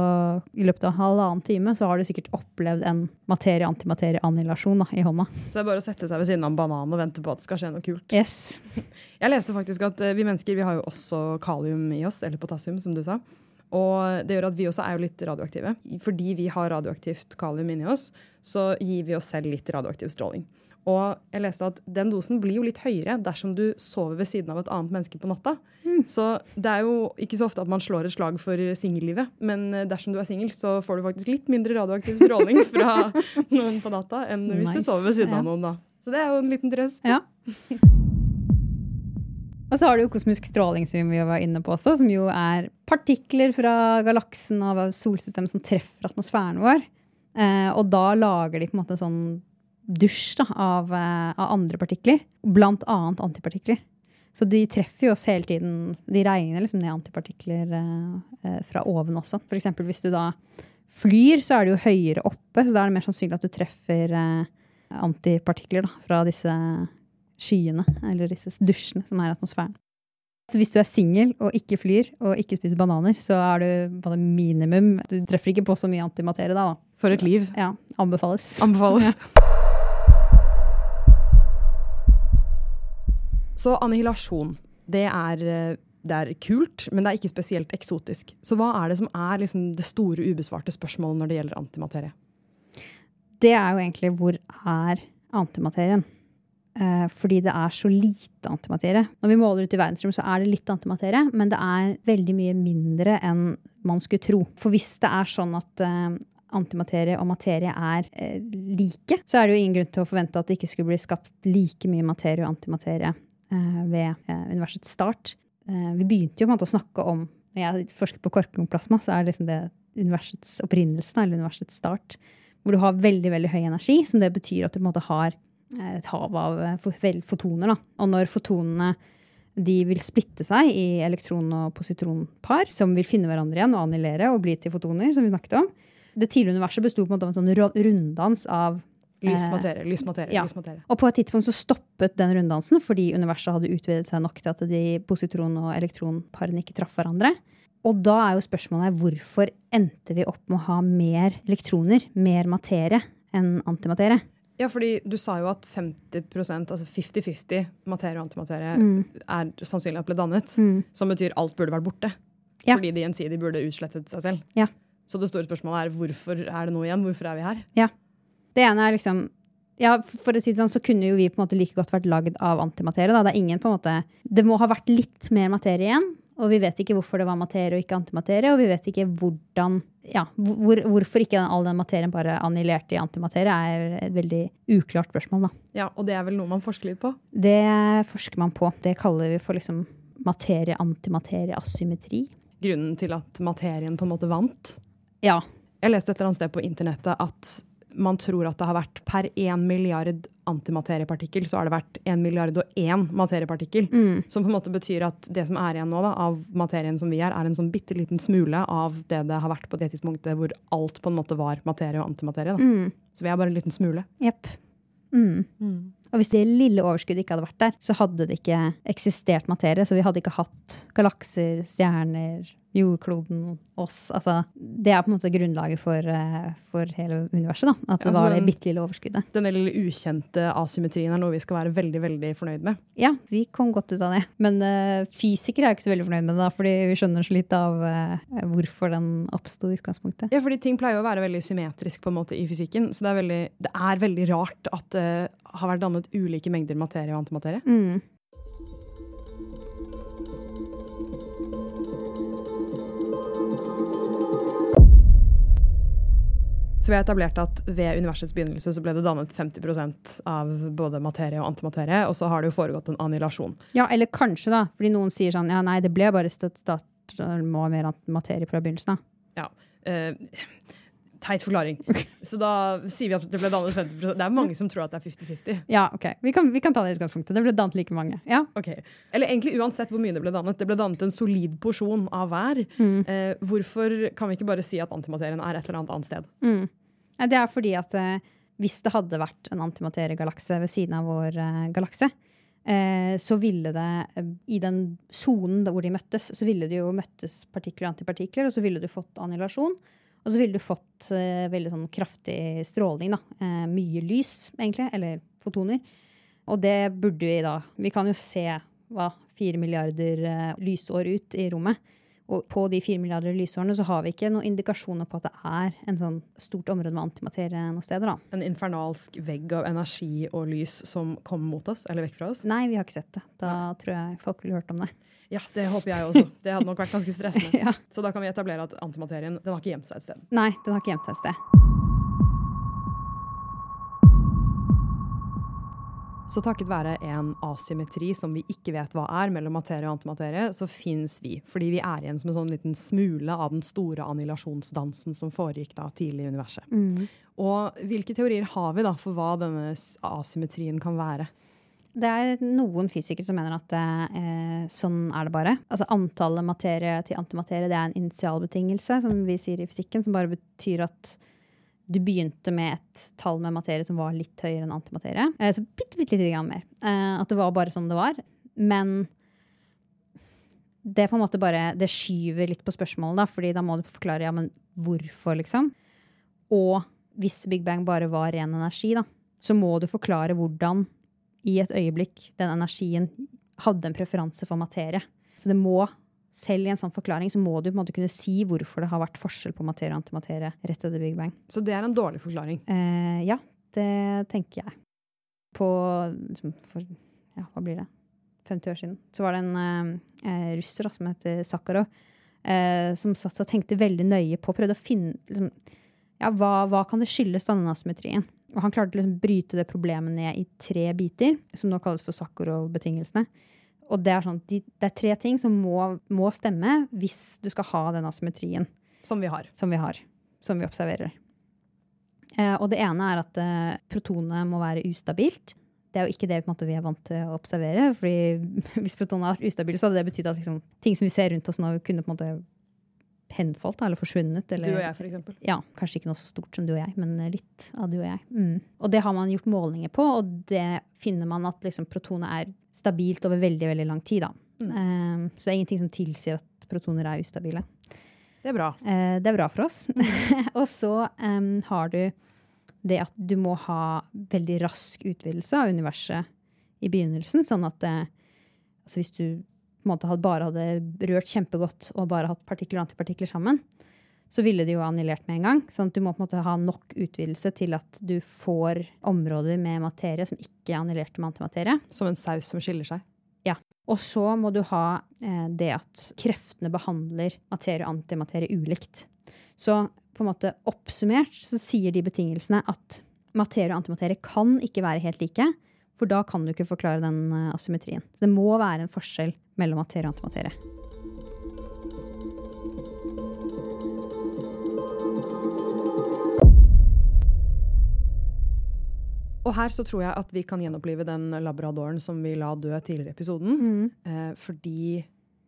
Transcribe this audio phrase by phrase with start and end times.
[0.52, 5.28] i løpet av halvannen time så har du sikkert opplevd en materie-antimaterie-annihilasjon i hånda.
[5.46, 7.32] Så det er bare å sette seg ved siden av en banan og vente på
[7.32, 8.04] at det skal skje noe kult.
[8.12, 8.58] Yes.
[9.22, 12.42] Jeg leste faktisk at eh, vi mennesker vi har jo også kalium i oss, eller
[12.42, 13.16] potassium, som du sa.
[13.72, 15.74] Og det gjør at vi også er jo litt radioaktive.
[16.04, 18.10] Fordi vi har radioaktivt kalium inni oss,
[18.44, 20.44] så gir vi oss selv litt radioaktiv stråling.
[20.88, 24.54] Og jeg leste at den dosen blir jo litt høyere dersom du sover ved siden
[24.54, 25.58] av et annet menneske på natta.
[26.08, 26.24] Så
[26.54, 29.86] det er jo ikke så ofte at man slår et slag for singellivet, men eh,
[29.88, 33.10] dersom du er singel, så får du faktisk litt mindre radioaktiv stråling fra
[33.50, 35.40] noen på natta enn hvis du sover ved siden ja.
[35.42, 35.74] av noen, da.
[36.04, 37.02] Så det er jo en liten trøst.
[37.08, 37.20] Ja.
[39.68, 42.30] Og så har du jo kosmisk stråling, som vi var inne på også, som jo
[42.32, 46.80] er partikler fra galaksen og solsystemet som treffer atmosfæren vår.
[47.38, 49.20] Eh, og da lager de på en måte en sånn
[49.88, 53.80] dusj da, av, eh, av andre partikler, blant annet antipartikler.
[54.38, 55.96] Så de treffer jo oss hele tiden.
[56.06, 58.12] De regner liksom ned antipartikler eh,
[58.46, 59.40] eh, fra oven også.
[59.48, 60.28] For eksempel hvis du da
[61.00, 63.50] flyr, så er det jo høyere oppe, så da er det mer sannsynlig at du
[63.52, 64.46] treffer eh,
[64.94, 66.54] antipartikler da, fra disse
[67.38, 69.74] skyene, eller disse dusjene som er i atmosfæren.
[70.48, 73.98] Så hvis du er singel og ikke flyr og ikke spiser bananer, så er du
[74.00, 76.70] på det minimum Du treffer ikke på så mye antimaterie da.
[76.70, 76.78] da.
[76.98, 77.50] For et liv.
[77.58, 78.54] Ja, anbefales.
[78.64, 79.12] Anbefales.
[83.58, 84.54] Så annihilasjon,
[84.86, 88.36] det er, eh, det er kult, men det er ikke spesielt eksotisk.
[88.42, 92.12] Så hva er det som er liksom det store ubesvarte spørsmålet når det gjelder antimaterie?
[93.42, 95.02] Det er jo egentlig hvor er
[95.34, 96.04] antimaterien?
[96.78, 99.08] Eh, fordi det er så lite antimaterie.
[99.20, 102.34] Når vi måler ut i verdensrom, så er det litt antimaterie, men det er veldig
[102.38, 104.44] mye mindre enn man skulle tro.
[104.54, 106.18] For hvis det er sånn at eh,
[106.54, 108.06] antimaterie og materie er
[108.78, 111.02] like, så er det jo ingen grunn til å forvente at det ikke skulle bli
[111.02, 113.10] skapt like mye materie og antimaterie
[113.88, 115.34] ved eh, universets start.
[115.68, 119.00] Eh, vi begynte jo på en måte å snakke om Når jeg forsker på korkplasma,
[119.02, 119.60] så er det liksom det
[119.98, 122.18] universets opprinnelse, eller universets start,
[122.62, 125.02] hvor du har veldig veldig høy energi, som det betyr at du på en måte
[125.08, 127.72] har eh, et hav av eh, fotoner.
[127.72, 127.76] Da.
[128.04, 128.92] Og når fotonene
[129.58, 134.30] de vil splitte seg i elektron- og positronpar, som vil finne hverandre igjen og annihilere
[134.30, 135.66] og bli til fotoner, som vi snakket om.
[136.18, 138.78] Det tidlige universet besto av en sånn runddans av
[139.22, 140.44] Lys Eh, materie, lys materie, ja.
[140.46, 140.82] lys materie.
[140.88, 144.50] Og på et tidspunkt så stoppet den runddansen fordi universet hadde utvidet seg nok til
[144.52, 147.32] at de positron- og elektronparene ikke traff hverandre.
[147.84, 152.44] Og da er jo spørsmålet hvorfor endte vi opp med å ha mer elektroner, mer
[152.46, 153.00] materie,
[153.34, 154.20] enn antimaterie?
[154.58, 159.04] Ja, fordi du sa jo at 50% altså 50-50 materie og antimaterie Mm.
[159.28, 160.48] er sannsynlig at ble dannet.
[160.92, 162.12] Som betyr alt burde vært borte.
[162.66, 162.74] Ja.
[162.76, 164.42] Fordi de gjensidig burde utslettet seg selv.
[164.56, 164.66] Ja.
[165.06, 167.02] Så det store spørsmålet er hvorfor er det noe igjen?
[167.06, 167.90] Hvorfor er vi her?
[168.56, 169.26] Det ene er liksom
[169.78, 171.92] ja, For å si det sånn, så kunne jo vi på en måte like godt
[171.94, 173.14] vært lagd av antimaterie.
[173.14, 173.22] Da.
[173.26, 173.92] Det er ingen på en måte
[174.24, 176.08] Det må ha vært litt mer materie igjen.
[176.38, 178.52] Og vi vet ikke hvorfor det var materie og ikke antimaterie.
[178.52, 183.00] Og vi vet ikke hvordan ja, hvor, hvorfor ikke all den materien bare annihilerte i
[183.00, 184.42] antimaterie, er et veldig
[184.78, 185.48] uklart spørsmål.
[185.48, 185.50] Da.
[185.80, 187.12] Ja, Og det er vel noe man forsker litt på?
[187.30, 188.70] Det forsker man på.
[188.84, 189.82] Det kaller vi for liksom
[190.26, 192.24] materie-antimaterie-asymmetri.
[192.62, 194.76] Grunnen til at materien på en måte vant?
[195.24, 195.40] Ja.
[195.82, 197.52] Jeg leste et eller annet sted på internettet at
[197.94, 202.22] man tror at det har vært per én milliard antimateriepartikkel, så har det vært én
[202.24, 203.88] milliard og én materiepartikkel.
[203.92, 204.22] Mm.
[204.30, 207.12] Som på en måte betyr at det som er igjen nå da, av materien som
[207.12, 209.90] vi er, er en sånn bitte liten smule av det det har vært på det
[209.92, 212.56] tidspunktet hvor alt på en måte var materie og antimaterie.
[212.56, 212.64] Da.
[212.64, 212.90] Mm.
[213.16, 214.06] Så vi er bare en liten smule.
[214.24, 214.48] Jepp.
[215.12, 215.92] Mm.
[216.08, 219.84] Og hvis det lille overskuddet ikke hadde vært der, så hadde det ikke eksistert materie.
[219.88, 224.10] Så vi hadde ikke hatt galakser, stjerner, jordkloden, oss.
[224.14, 227.70] Altså, det er på en måte grunnlaget for, eh, for hele universet.
[227.70, 229.24] da, At det Ja, var det bitte lille overskuddet.
[229.32, 232.76] Den lille ukjente asymmetrien er noe vi skal være veldig veldig fornøyd med.
[232.96, 234.26] Ja, vi kom godt ut av det.
[234.38, 237.24] Men uh, fysikere er jo ikke så veldig fornøyd med det, da, fordi vi skjønner
[237.24, 240.32] så litt av uh, hvorfor den oppsto i utgangspunktet.
[240.32, 242.92] Ja, fordi ting pleier å være veldig symmetrisk på en måte i fysikken.
[242.92, 245.08] Så det er veldig, det er veldig rart at det
[245.58, 247.62] har vært dannet ulike mengder materie og antimaterie.
[247.64, 248.02] Mm.
[256.88, 261.02] Så vi har etablert at ved universets begynnelse så ble det dannet 50% av både
[261.04, 263.52] materie og antimaterie, og så har det jo foregått en annihilasjon.
[263.76, 264.62] Ja, eller kanskje, da.
[264.72, 268.48] Fordi noen sier sånn ja, nei, det ble bare stat, stat, det må mer materie
[268.48, 269.52] fra begynnelsen av.
[269.84, 270.16] Uh,
[271.20, 271.76] teit forklaring.
[272.22, 272.50] Så da
[272.90, 275.06] sier vi at det ble dannet 50% Det er mange som tror at det er
[275.10, 275.60] 50-50.
[275.70, 276.08] Ja, ok.
[276.24, 277.34] Vi kan, vi kan ta det i utgangspunktet.
[277.36, 278.20] Det ble dannet like mange.
[278.28, 278.44] Ja.
[278.58, 278.70] Ok.
[279.12, 280.58] Eller egentlig uansett hvor mye det ble dannet.
[280.60, 282.64] Det ble dannet en solid porsjon av hver.
[282.78, 282.98] Mm.
[283.04, 286.28] Eh, hvorfor kan vi ikke bare si at antimaterien er et eller annet annet sted?
[286.44, 286.68] Mm.
[287.26, 288.24] Det er fordi at eh,
[288.62, 292.10] hvis det hadde vært en antimateriegalakse ved siden av vår eh, galakse,
[292.68, 293.90] eh, så ville det
[294.54, 298.54] i den sonen hvor de møttes, så ville det jo møttes partikler og antipartikler, og
[298.54, 299.78] så ville du fått annihilasjon.
[300.26, 301.06] Og så ville du fått
[301.48, 303.14] veldig sånn kraftig stråling.
[303.14, 303.60] da.
[303.70, 304.88] Mye lys, egentlig.
[304.92, 305.78] Eller fotoner.
[306.50, 308.42] Og det burde vi da Vi kan jo se
[308.92, 309.06] hva,
[309.38, 311.78] fire milliarder lysår ut i rommet.
[312.28, 315.32] Og på de fire milliarder lysårene så har vi ikke noen indikasjoner på at det
[315.48, 318.10] er en sånn stort område med antimaterie noen steder.
[318.10, 318.18] da.
[318.36, 322.44] En infernalsk vegg av energi og lys som kommer mot oss, eller vekk fra oss?
[322.44, 323.24] Nei, vi har ikke sett det.
[323.40, 324.90] Da tror jeg folk ville hørt om det.
[325.32, 326.26] Ja, det håper jeg også.
[326.44, 327.64] Det hadde nok vært ganske stressende.
[327.64, 327.72] ja.
[327.92, 330.28] Så da kan vi etablere at antimaterien den har ikke gjemt seg et sted.
[330.32, 331.77] Nei, den har ikke gjemt seg et sted.
[336.28, 340.50] Så takket være en asymmetri som vi ikke vet hva er, mellom materie og antimaterie,
[340.52, 341.38] så fins vi.
[341.48, 345.72] Fordi vi er igjen som en sånn liten smule av den store annihilasjonsdansen som foregikk
[345.78, 346.68] da tidlig i universet.
[346.68, 347.06] Mm.
[347.40, 349.70] Og hvilke teorier har vi da for hva denne
[350.04, 351.30] asymmetrien kan være?
[351.98, 355.56] Det er noen fysikere som mener at eh, sånn er det bare.
[355.72, 360.12] Altså Antallet materie til antimaterie det er en initialbetingelse, som vi sier i fysikken, som
[360.12, 361.16] bare betyr at
[361.88, 365.30] du begynte med et tall med materie som var litt høyere enn antimaterie.
[365.40, 366.64] Eh, så bitte, bitte lite grann mer.
[366.84, 368.18] Eh, at det var bare sånn det var.
[368.60, 369.06] Men
[370.82, 373.88] det på en måte bare, det skyver litt på spørsmålet, da, fordi da må du
[373.88, 375.72] forklare ja, men hvorfor, liksom.
[376.54, 376.84] Og
[377.18, 379.04] hvis Big Bang bare var ren energi, da,
[379.40, 380.84] så må du forklare hvordan
[381.48, 383.08] i et øyeblikk den energien
[383.64, 385.00] hadde en preferanse for materie.
[385.38, 385.86] Så det må
[386.38, 388.90] selv i en sånn forklaring så må du på en måte kunne si hvorfor det
[388.92, 391.32] har vært forskjell på materie og antimaterie rett etter Big Bang.
[391.50, 392.60] Så det er en dårlig forklaring?
[392.70, 393.38] Eh, ja,
[393.74, 394.76] det tenker jeg.
[395.58, 395.68] På
[396.12, 396.84] liksom, for,
[397.38, 397.88] ja, hva blir det?
[398.48, 398.94] 50 år siden.
[399.12, 401.90] Så var det en eh, russer da, som heter Sakharov,
[402.46, 405.50] eh, som satt og tenkte veldig nøye på Prøvde å finne liksom,
[406.18, 408.24] ja, hva, hva, kan det skyldes, denne asymmetrien?
[408.54, 412.02] Og han klarte å liksom, bryte det problemet ned i tre biter, som nå kalles
[412.06, 413.26] for Sakharov-betingelsene.
[413.88, 415.78] Og det er, sånn, de, det er tre ting som må,
[416.12, 418.66] må, stemme hvis du skal ha den asymmetrien.
[419.04, 419.48] Som vi har.
[419.56, 419.96] Som vi har.
[420.44, 421.14] Som vi observerer.
[422.36, 425.54] Eh, og det ene er at eh, protonet må være ustabilt.
[425.88, 427.88] Det er jo ikke det måte, vi er vant til å observere.
[427.96, 428.36] fordi
[428.84, 431.48] hvis protonet er ustabilt, så hadde det betydd at liksom, ting som vi ser rundt
[431.48, 432.30] oss nå, kunne på en måte
[433.34, 434.52] henfalt eller forsvunnet.
[434.52, 435.36] Eller, du og jeg, eksempel.
[435.44, 438.06] Ja, kanskje ikke noe så stort som du og jeg, men litt av du og
[438.06, 438.20] jeg.
[438.32, 438.54] Mm.
[438.80, 440.66] Og det har man gjort målinger på, og det
[440.98, 444.28] finner man at liksom, protonet er stabilt over veldig veldig lang tid.
[444.62, 444.70] Mm.
[444.70, 447.64] Um, så det er ingenting som tilsier at protoner er ustabile.
[448.42, 448.72] Det er bra.
[448.80, 449.84] Uh, det er bra for oss.
[450.58, 452.02] og så um, har du
[452.88, 454.00] det at du må ha
[454.32, 456.30] veldig rask utvidelse av universet
[456.80, 457.44] i begynnelsen.
[457.46, 458.04] Sånn at uh,
[458.86, 459.24] altså hvis du
[459.78, 463.60] på en måte hadde bare hadde rørt kjempegodt og bare hatt partikler og antipartikler sammen,
[464.28, 465.60] så ville det jo annihilert med en gang.
[465.72, 469.60] sånn at du må på en måte ha nok utvidelse til at du får områder
[469.60, 471.78] med materie som ikke er annihilerte med antimaterie.
[471.90, 473.04] Som en saus som skiller seg?
[473.48, 473.56] Ja.
[473.88, 479.06] Og så må du ha eh, det at kreftene behandler materie og antimaterie ulikt.
[479.56, 483.00] Så på en måte oppsummert så sier de betingelsene at
[483.38, 485.46] materie og antimaterie kan ikke være helt like.
[485.98, 488.04] For da kan du ikke forklare den uh, asymmetrien.
[488.14, 490.54] Så det må være en forskjell mellom materie og antimaterie.
[499.48, 502.74] Og her så tror jeg at vi kan gjenopplive den labradoren som vi la dø
[502.84, 503.54] tidligere i episoden.
[503.62, 503.84] Mm.
[504.04, 504.98] Eh, fordi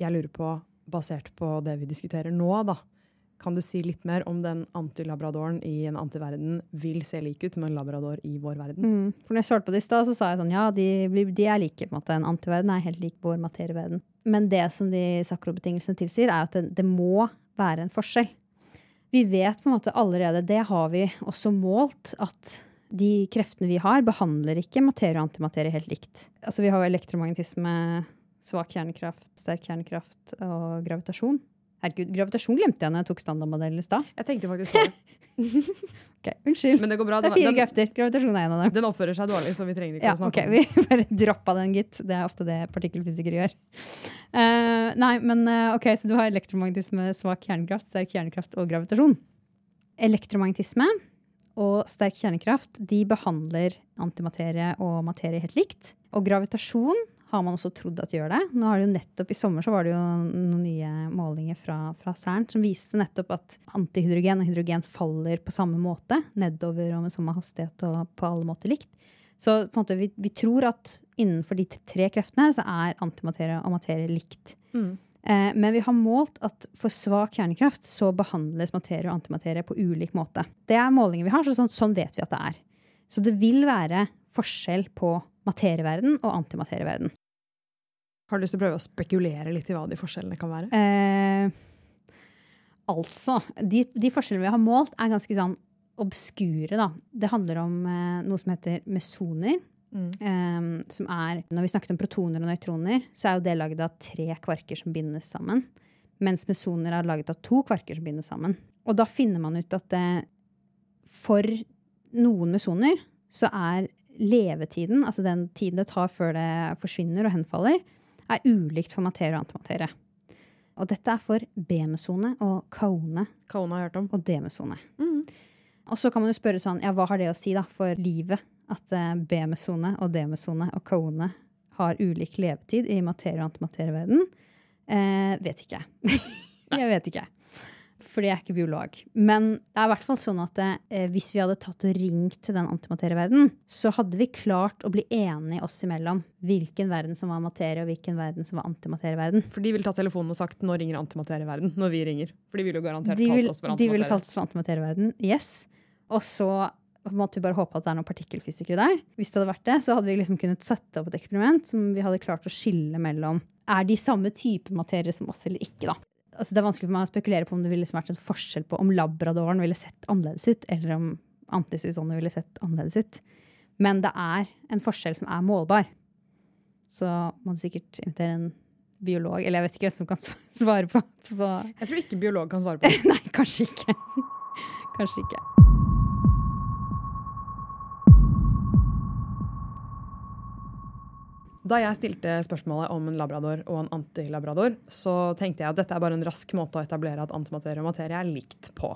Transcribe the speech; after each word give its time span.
jeg 0.00 0.14
lurer 0.14 0.30
på, 0.32 0.54
basert 0.90 1.28
på 1.36 1.58
det 1.64 1.76
vi 1.82 1.88
diskuterer 1.90 2.32
nå, 2.32 2.48
da, 2.64 2.78
kan 3.40 3.56
du 3.56 3.62
si 3.64 3.80
litt 3.84 4.04
mer 4.08 4.22
om 4.28 4.42
den 4.44 4.64
antilabradoren 4.76 5.60
i 5.66 5.86
en 5.88 5.96
antiverden 6.00 6.60
vil 6.70 7.00
se 7.06 7.22
lik 7.24 7.44
ut 7.44 7.56
som 7.56 7.64
en 7.66 7.76
labrador 7.76 8.20
i 8.26 8.36
vår 8.38 8.58
verden? 8.58 8.84
Mm. 8.84 9.12
For 9.24 9.34
når 9.34 9.42
jeg 9.42 9.48
svarte 9.48 9.68
på 9.68 9.74
det 9.74 9.82
i 9.82 9.86
stad, 9.86 10.08
så 10.08 10.16
sa 10.16 10.30
jeg 10.30 10.40
sånn 10.42 10.52
ja, 10.54 10.68
de, 10.74 10.88
de 11.08 11.46
er 11.46 11.62
like. 11.62 11.88
på 11.88 11.90
En 11.90 11.98
måte. 11.98 12.16
En 12.16 12.28
antiverden 12.28 12.72
er 12.74 12.84
helt 12.84 13.00
lik 13.02 13.16
vår 13.24 13.40
materieverden. 13.40 14.02
Men 14.28 14.48
det 14.52 14.66
som 14.76 14.90
de 14.92 15.22
sakrobetingelsene 15.26 15.98
tilsier, 15.98 16.28
er 16.28 16.44
at 16.44 16.56
det, 16.56 16.68
det, 16.76 16.86
må 16.86 17.28
være 17.60 17.86
en 17.86 17.92
forskjell. 17.92 18.28
Vi 19.10 19.24
vet 19.26 19.62
på 19.62 19.70
en 19.70 19.74
måte 19.74 19.94
allerede, 19.98 20.44
det 20.46 20.62
har 20.68 20.90
vi 20.92 21.06
også 21.26 21.50
målt, 21.54 22.14
at 22.22 22.60
de 22.90 23.26
kreftene 23.32 23.70
vi 23.70 23.78
har, 23.82 24.04
behandler 24.06 24.60
ikke 24.60 24.82
materie 24.84 25.18
og 25.18 25.28
antimaterie 25.28 25.72
helt 25.74 25.90
likt. 25.90 26.28
Altså, 26.44 26.62
vi 26.62 26.70
har 26.70 26.82
jo 26.82 26.90
elektromagnetisme, 26.90 27.72
svak 28.44 28.74
kjernekraft, 28.74 29.28
sterk 29.38 29.66
kjernekraft 29.66 30.36
og 30.40 30.84
gravitasjon. 30.86 31.40
Herregud, 31.80 32.12
gravitasjon 32.12 32.58
glemte 32.58 32.84
jeg 32.84 32.92
når 32.92 33.04
jeg 33.04 33.10
tok 33.10 33.22
standardmodellen 33.22 33.80
i 33.80 33.84
stad. 33.84 34.06
Jeg 34.18 34.28
tenkte 34.28 34.50
faktisk 34.50 34.74
på 34.74 34.82
det. 34.84 35.18
ok, 36.20 36.28
Unnskyld. 36.50 36.80
Men 36.82 36.92
det 36.92 36.98
går 37.00 37.08
bra. 37.08 37.20
Det 37.24 37.30
er 37.30 37.36
fire 37.38 37.52
krefter. 37.56 37.92
Gravitasjon 37.96 38.36
er 38.36 38.48
en 38.48 38.54
av 38.56 38.64
dem. 38.64 38.72
Den 38.76 38.88
oppfører 38.90 39.16
seg 39.16 39.30
dårlig, 39.30 39.54
så 39.56 39.64
vi 39.68 39.76
trenger 39.78 40.00
ikke 40.00 40.10
ja, 40.10 40.16
å 40.16 40.20
snakke 40.20 40.44
okay. 40.44 40.64
Vi 40.76 40.84
bare 40.90 41.06
droppa 41.22 41.54
den, 41.56 41.72
gitt. 41.78 42.02
Det 42.04 42.16
er 42.16 42.26
ofte 42.26 42.44
det 42.48 42.58
partikkelfysikere 42.74 43.40
gjør. 43.40 43.54
Uh, 44.34 44.90
nei, 45.00 45.14
men 45.24 45.46
uh, 45.48 45.76
ok, 45.78 45.88
Så 46.00 46.10
du 46.10 46.16
har 46.18 46.28
elektromagnetisme, 46.28 47.08
svak 47.16 47.48
kjernekraft, 47.48 47.88
sterk 47.88 48.12
kjernekraft 48.12 48.58
og 48.60 48.68
gravitasjon. 48.70 49.16
Elektromagnetisme 50.00 50.88
og 51.60 51.88
sterk 51.90 52.18
kjernekraft 52.20 52.78
de 52.92 53.00
behandler 53.08 53.74
antimaterie 54.00 54.74
og 54.80 55.00
materie 55.08 55.40
helt 55.42 55.56
likt. 55.58 55.94
Og 56.16 56.24
gravitasjon 56.28 57.00
har 57.30 57.42
man 57.46 57.56
også 57.56 57.70
trodd 57.74 58.00
at 58.02 58.12
gjør 58.14 58.30
det. 58.32 58.40
Nå 58.52 58.66
har 58.66 58.78
det 58.78 58.86
jo 58.86 58.92
nettopp 58.94 59.32
I 59.32 59.36
sommer 59.38 59.64
så 59.64 59.72
var 59.74 59.86
det 59.86 59.92
jo 59.94 60.00
noen 60.00 60.62
nye 60.64 60.90
målinger 61.14 61.58
fra, 61.58 61.78
fra 62.00 62.14
CERN 62.18 62.46
som 62.50 62.64
viste 62.64 62.98
nettopp 63.00 63.34
at 63.36 63.58
antihydrogen 63.78 64.42
og 64.42 64.50
hydrogen 64.50 64.84
faller 64.86 65.42
på 65.44 65.54
samme 65.54 65.78
måte. 65.80 66.20
Nedover 66.38 66.96
og 66.96 67.06
med 67.06 67.14
samme 67.14 67.34
hastighet 67.36 67.86
og 67.88 68.02
på 68.18 68.30
alle 68.30 68.48
måter 68.48 68.72
likt. 68.74 68.90
Så 69.40 69.62
på 69.68 69.78
en 69.78 69.84
måte, 69.84 69.96
vi, 69.96 70.10
vi 70.20 70.32
tror 70.36 70.66
at 70.68 70.98
innenfor 71.20 71.56
de 71.56 71.64
tre 71.88 72.10
kreftene 72.12 72.50
så 72.52 72.64
er 72.68 72.98
antimaterie 73.00 73.62
og 73.62 73.72
materie 73.72 74.10
likt. 74.10 74.52
Mm. 74.76 74.98
Eh, 75.22 75.52
men 75.54 75.72
vi 75.72 75.80
har 75.84 75.96
målt 75.96 76.36
at 76.44 76.66
for 76.76 76.92
svak 76.92 77.38
kjernekraft 77.38 77.88
så 77.88 78.10
behandles 78.16 78.74
materie 78.76 79.08
og 79.08 79.18
antimaterie 79.18 79.64
på 79.64 79.78
ulik 79.78 80.12
måte. 80.16 80.44
Det 80.68 80.76
er 80.76 80.92
målinger 80.92 81.28
vi 81.28 81.34
har, 81.34 81.46
så 81.46 81.56
sånn, 81.56 81.72
sånn 81.72 81.96
vet 81.96 82.16
vi 82.16 82.24
at 82.24 82.32
det 82.32 82.42
er. 82.50 82.60
Så 83.10 83.24
det 83.24 83.38
vil 83.40 83.64
være 83.68 84.06
forskjell 84.36 84.86
på 84.96 85.16
materieverden 85.48 86.20
og 86.20 86.30
antimaterieverden. 86.34 87.12
Har 88.30 88.38
du 88.38 88.44
lyst 88.44 88.54
til 88.54 88.60
å 88.60 88.62
prøve 88.62 88.78
å 88.78 88.82
spekulere 88.82 89.50
litt 89.50 89.70
i 89.72 89.74
hva 89.74 89.88
de 89.90 89.98
forskjellene 89.98 90.38
kan 90.38 90.52
være? 90.52 90.68
Eh, 90.70 91.50
altså, 92.92 93.40
de, 93.58 93.82
de, 93.90 94.12
forskjellene 94.14 94.46
vi 94.46 94.52
har 94.54 94.62
målt, 94.62 94.94
er 94.94 95.10
ganske 95.10 95.34
sånn 95.34 95.56
obskure. 96.00 96.78
Da. 96.78 96.86
Det 97.10 97.32
handler 97.32 97.64
om 97.64 97.74
eh, 97.90 98.22
noe 98.28 98.38
som 98.38 98.54
heter 98.54 98.86
mesoner. 98.86 99.58
Mm. 99.90 100.08
Eh, 100.14 100.70
som 100.94 101.10
er, 101.10 101.42
Når 101.50 101.66
vi 101.66 101.72
snakket 101.74 101.96
om 101.96 101.98
protoner 101.98 102.44
og 102.44 102.52
nøytroner, 102.52 103.10
så 103.10 103.32
er 103.32 103.38
jo 103.38 103.46
det 103.48 103.58
lagd 103.58 103.82
av 103.82 103.98
tre 103.98 104.30
kvarker 104.46 104.78
som 104.78 104.94
bindes 104.94 105.26
sammen. 105.34 105.66
mens 106.20 106.44
mesoner 106.44 106.92
er 106.92 107.06
laget 107.08 107.30
av 107.32 107.38
to 107.40 107.62
kvarker 107.64 107.96
som 107.96 108.04
bindes 108.04 108.28
sammen. 108.28 108.54
Og 108.84 108.94
da 108.94 109.06
finner 109.08 109.40
man 109.40 109.56
ut 109.56 109.74
at 109.74 109.86
det, 109.90 110.26
for 111.08 111.42
noen 112.12 112.52
mesoner 112.52 113.00
så 113.32 113.48
er 113.48 113.88
levetiden, 114.20 115.00
altså 115.08 115.24
den 115.24 115.48
tiden 115.56 115.80
det 115.80 115.88
tar 115.88 116.12
før 116.12 116.34
det 116.36 116.50
forsvinner 116.82 117.24
og 117.24 117.32
henfaller, 117.32 117.80
er 118.30 118.46
ulikt 118.46 118.94
for 118.94 119.04
materie 119.04 119.34
og 119.36 119.44
antimaterie. 119.44 119.90
Og 120.80 120.88
dette 120.88 121.12
er 121.12 121.20
for 121.20 121.44
B-mesone 121.54 122.36
og 122.40 122.70
kaone 122.72 123.26
Kaone 123.50 123.74
har 123.74 123.82
jeg 123.82 123.90
hørt 123.90 123.98
om. 124.00 124.08
og 124.14 124.24
D-mesone. 124.24 124.78
Mm. 125.02 125.24
Og 125.90 125.98
så 125.98 126.10
kan 126.10 126.22
man 126.22 126.30
jo 126.30 126.38
spørre 126.38 126.62
sånn, 126.62 126.80
ja, 126.84 126.92
hva 126.94 127.08
har 127.10 127.18
det 127.18 127.30
å 127.32 127.36
si 127.36 127.52
da 127.56 127.64
for 127.66 127.98
livet? 127.98 128.42
At 128.70 128.94
eh, 128.94 129.14
B-mesone 129.18 129.96
og 129.98 130.12
D-mesone 130.14 130.70
og 130.76 130.84
kaone 130.86 131.32
har 131.80 131.98
ulik 131.98 132.38
levetid 132.38 132.86
i 132.86 133.00
materie- 133.02 133.40
og 133.40 133.48
antimaterieverden? 133.50 134.22
Eh, 134.86 135.34
vet 135.42 135.64
ikke. 135.66 135.82
jeg 136.78 136.90
vet 136.92 137.10
ikke. 137.10 137.26
Fordi 138.10 138.26
jeg 138.26 138.34
er 138.34 138.42
ikke 138.42 138.56
biolog. 138.56 138.96
Men 139.14 139.52
det 139.60 139.78
er 139.78 139.86
i 139.86 139.90
hvert 139.92 140.06
fall 140.06 140.18
sånn 140.18 140.40
at 140.42 140.58
eh, 140.64 141.06
hvis 141.12 141.28
vi 141.34 141.42
hadde 141.42 141.58
tatt 141.62 141.86
og 141.86 141.94
ringt 141.94 142.40
til 142.42 142.56
den 142.56 142.66
antimaterieverdenen, 142.72 143.52
så 143.70 143.92
hadde 143.94 144.18
vi 144.18 144.26
klart 144.34 144.82
å 144.86 144.90
bli 144.92 145.04
enige 145.14 145.62
oss 145.66 145.78
imellom 145.86 146.24
hvilken 146.46 146.90
verden 146.90 147.18
som 147.18 147.30
var 147.30 147.42
materie, 147.44 147.84
og 147.84 147.90
hvilken 147.92 148.18
verden 148.18 148.48
som 148.48 148.58
var 148.58 148.66
antimaterieverden. 148.70 149.46
For 149.54 149.62
de 149.62 149.74
ville 149.76 149.86
tatt 149.86 150.00
telefonen 150.00 150.34
og 150.34 150.40
sagt 150.40 150.64
'nå 150.64 150.78
ringer 150.80 150.98
antimaterieverden'. 150.98 151.76
Når 151.78 151.94
vi 151.94 152.02
ringer. 152.08 152.34
For 152.50 152.58
de 152.58 152.66
ville 152.66 152.82
jo 152.82 152.86
garantert 152.88 153.20
De, 153.20 153.30
vil, 153.30 153.46
kalt 153.46 153.54
oss 153.54 153.62
for 153.62 153.76
de 153.76 153.88
ville 153.94 154.10
kalt 154.10 154.26
oss 154.26 154.34
for 154.34 154.42
antimaterieverden. 154.42 155.14
Yes. 155.22 155.68
Og 156.10 156.24
så 156.26 156.50
måtte 157.14 157.38
vi 157.38 157.46
bare 157.46 157.56
håpe 157.56 157.78
at 157.78 157.86
det 157.86 157.92
er 157.92 157.98
noen 158.00 158.08
partikkelfysikere 158.08 158.80
der. 158.80 158.98
Hvis 159.16 159.30
det 159.30 159.40
hadde 159.40 159.52
vært 159.52 159.66
det, 159.68 159.78
så 159.86 159.96
hadde 159.96 160.10
vi 160.10 160.18
liksom 160.20 160.38
kunnet 160.40 160.66
sette 160.66 161.00
opp 161.00 161.08
et 161.08 161.20
eksperiment 161.20 161.70
som 161.70 161.92
vi 161.94 162.04
hadde 162.04 162.20
klart 162.22 162.46
å 162.48 162.52
skille 162.52 163.00
mellom 163.00 163.40
Er 163.70 163.84
de 163.86 163.94
samme 163.94 164.32
type 164.34 164.74
materie 164.74 165.12
som 165.14 165.28
oss 165.30 165.44
eller 165.46 165.62
ikke, 165.62 165.92
da? 165.92 165.94
Altså, 166.36 166.54
det 166.54 166.60
er 166.62 166.66
vanskelig 166.68 166.88
for 166.88 166.94
meg 166.94 167.08
å 167.08 167.10
spekulere 167.10 167.48
på 167.48 167.56
om 167.56 167.64
det 167.64 167.72
ville 167.72 167.88
vært 167.90 168.12
en 168.12 168.20
forskjell 168.20 168.64
på 168.70 168.78
om 168.80 168.92
labradoren 168.94 169.62
ville 169.62 169.76
sett 169.78 170.06
annerledes 170.10 170.46
ut, 170.48 170.66
eller 170.70 170.96
om 170.96 171.10
antisusonene 171.56 172.20
ville 172.20 172.32
sett 172.32 172.60
annerledes 172.64 173.00
ut. 173.00 173.20
Men 173.82 174.02
det 174.04 174.12
er 174.14 174.46
en 174.70 174.82
forskjell 174.84 175.16
som 175.18 175.30
er 175.32 175.44
målbar. 175.44 175.88
Så 176.90 177.08
må 177.44 177.54
du 177.54 177.62
sikkert 177.62 178.02
invitere 178.04 178.36
en 178.36 178.50
biolog, 179.00 179.40
eller 179.40 179.60
jeg 179.60 179.68
vet 179.68 179.78
ikke 179.78 179.88
hvem 179.88 179.96
som 179.96 180.10
kan 180.10 180.20
svare 180.20 180.90
på, 180.90 181.02
på 181.30 181.48
Jeg 181.80 181.88
tror 181.88 182.02
ikke 182.02 182.20
biolog 182.20 182.52
kan 182.52 182.62
svare 182.64 182.82
på 182.82 182.90
det. 182.90 183.00
Nei, 183.10 183.22
kanskje 183.34 183.70
ikke. 183.70 183.96
Kanskje 184.98 185.24
ikke. 185.24 185.59
Da 191.60 191.76
jeg 191.82 191.98
stilte 191.98 192.38
spørsmålet 192.46 192.88
om 192.94 193.10
en 193.10 193.18
labrador 193.20 193.60
og 193.66 193.82
en 193.82 193.92
antilabrador, 193.98 194.78
så 194.88 195.34
tenkte 195.36 195.64
jeg 195.64 195.74
at 195.74 195.80
dette 195.82 195.92
er 195.92 196.00
bare 196.00 196.16
en 196.16 196.24
rask 196.24 196.54
måte 196.56 196.80
å 196.80 196.84
etablere 196.86 197.26
at 197.26 197.34
antimaterie 197.36 197.82
og 197.82 197.90
materie 197.90 198.16
er 198.16 198.28
likt 198.28 198.70
på. 198.78 198.94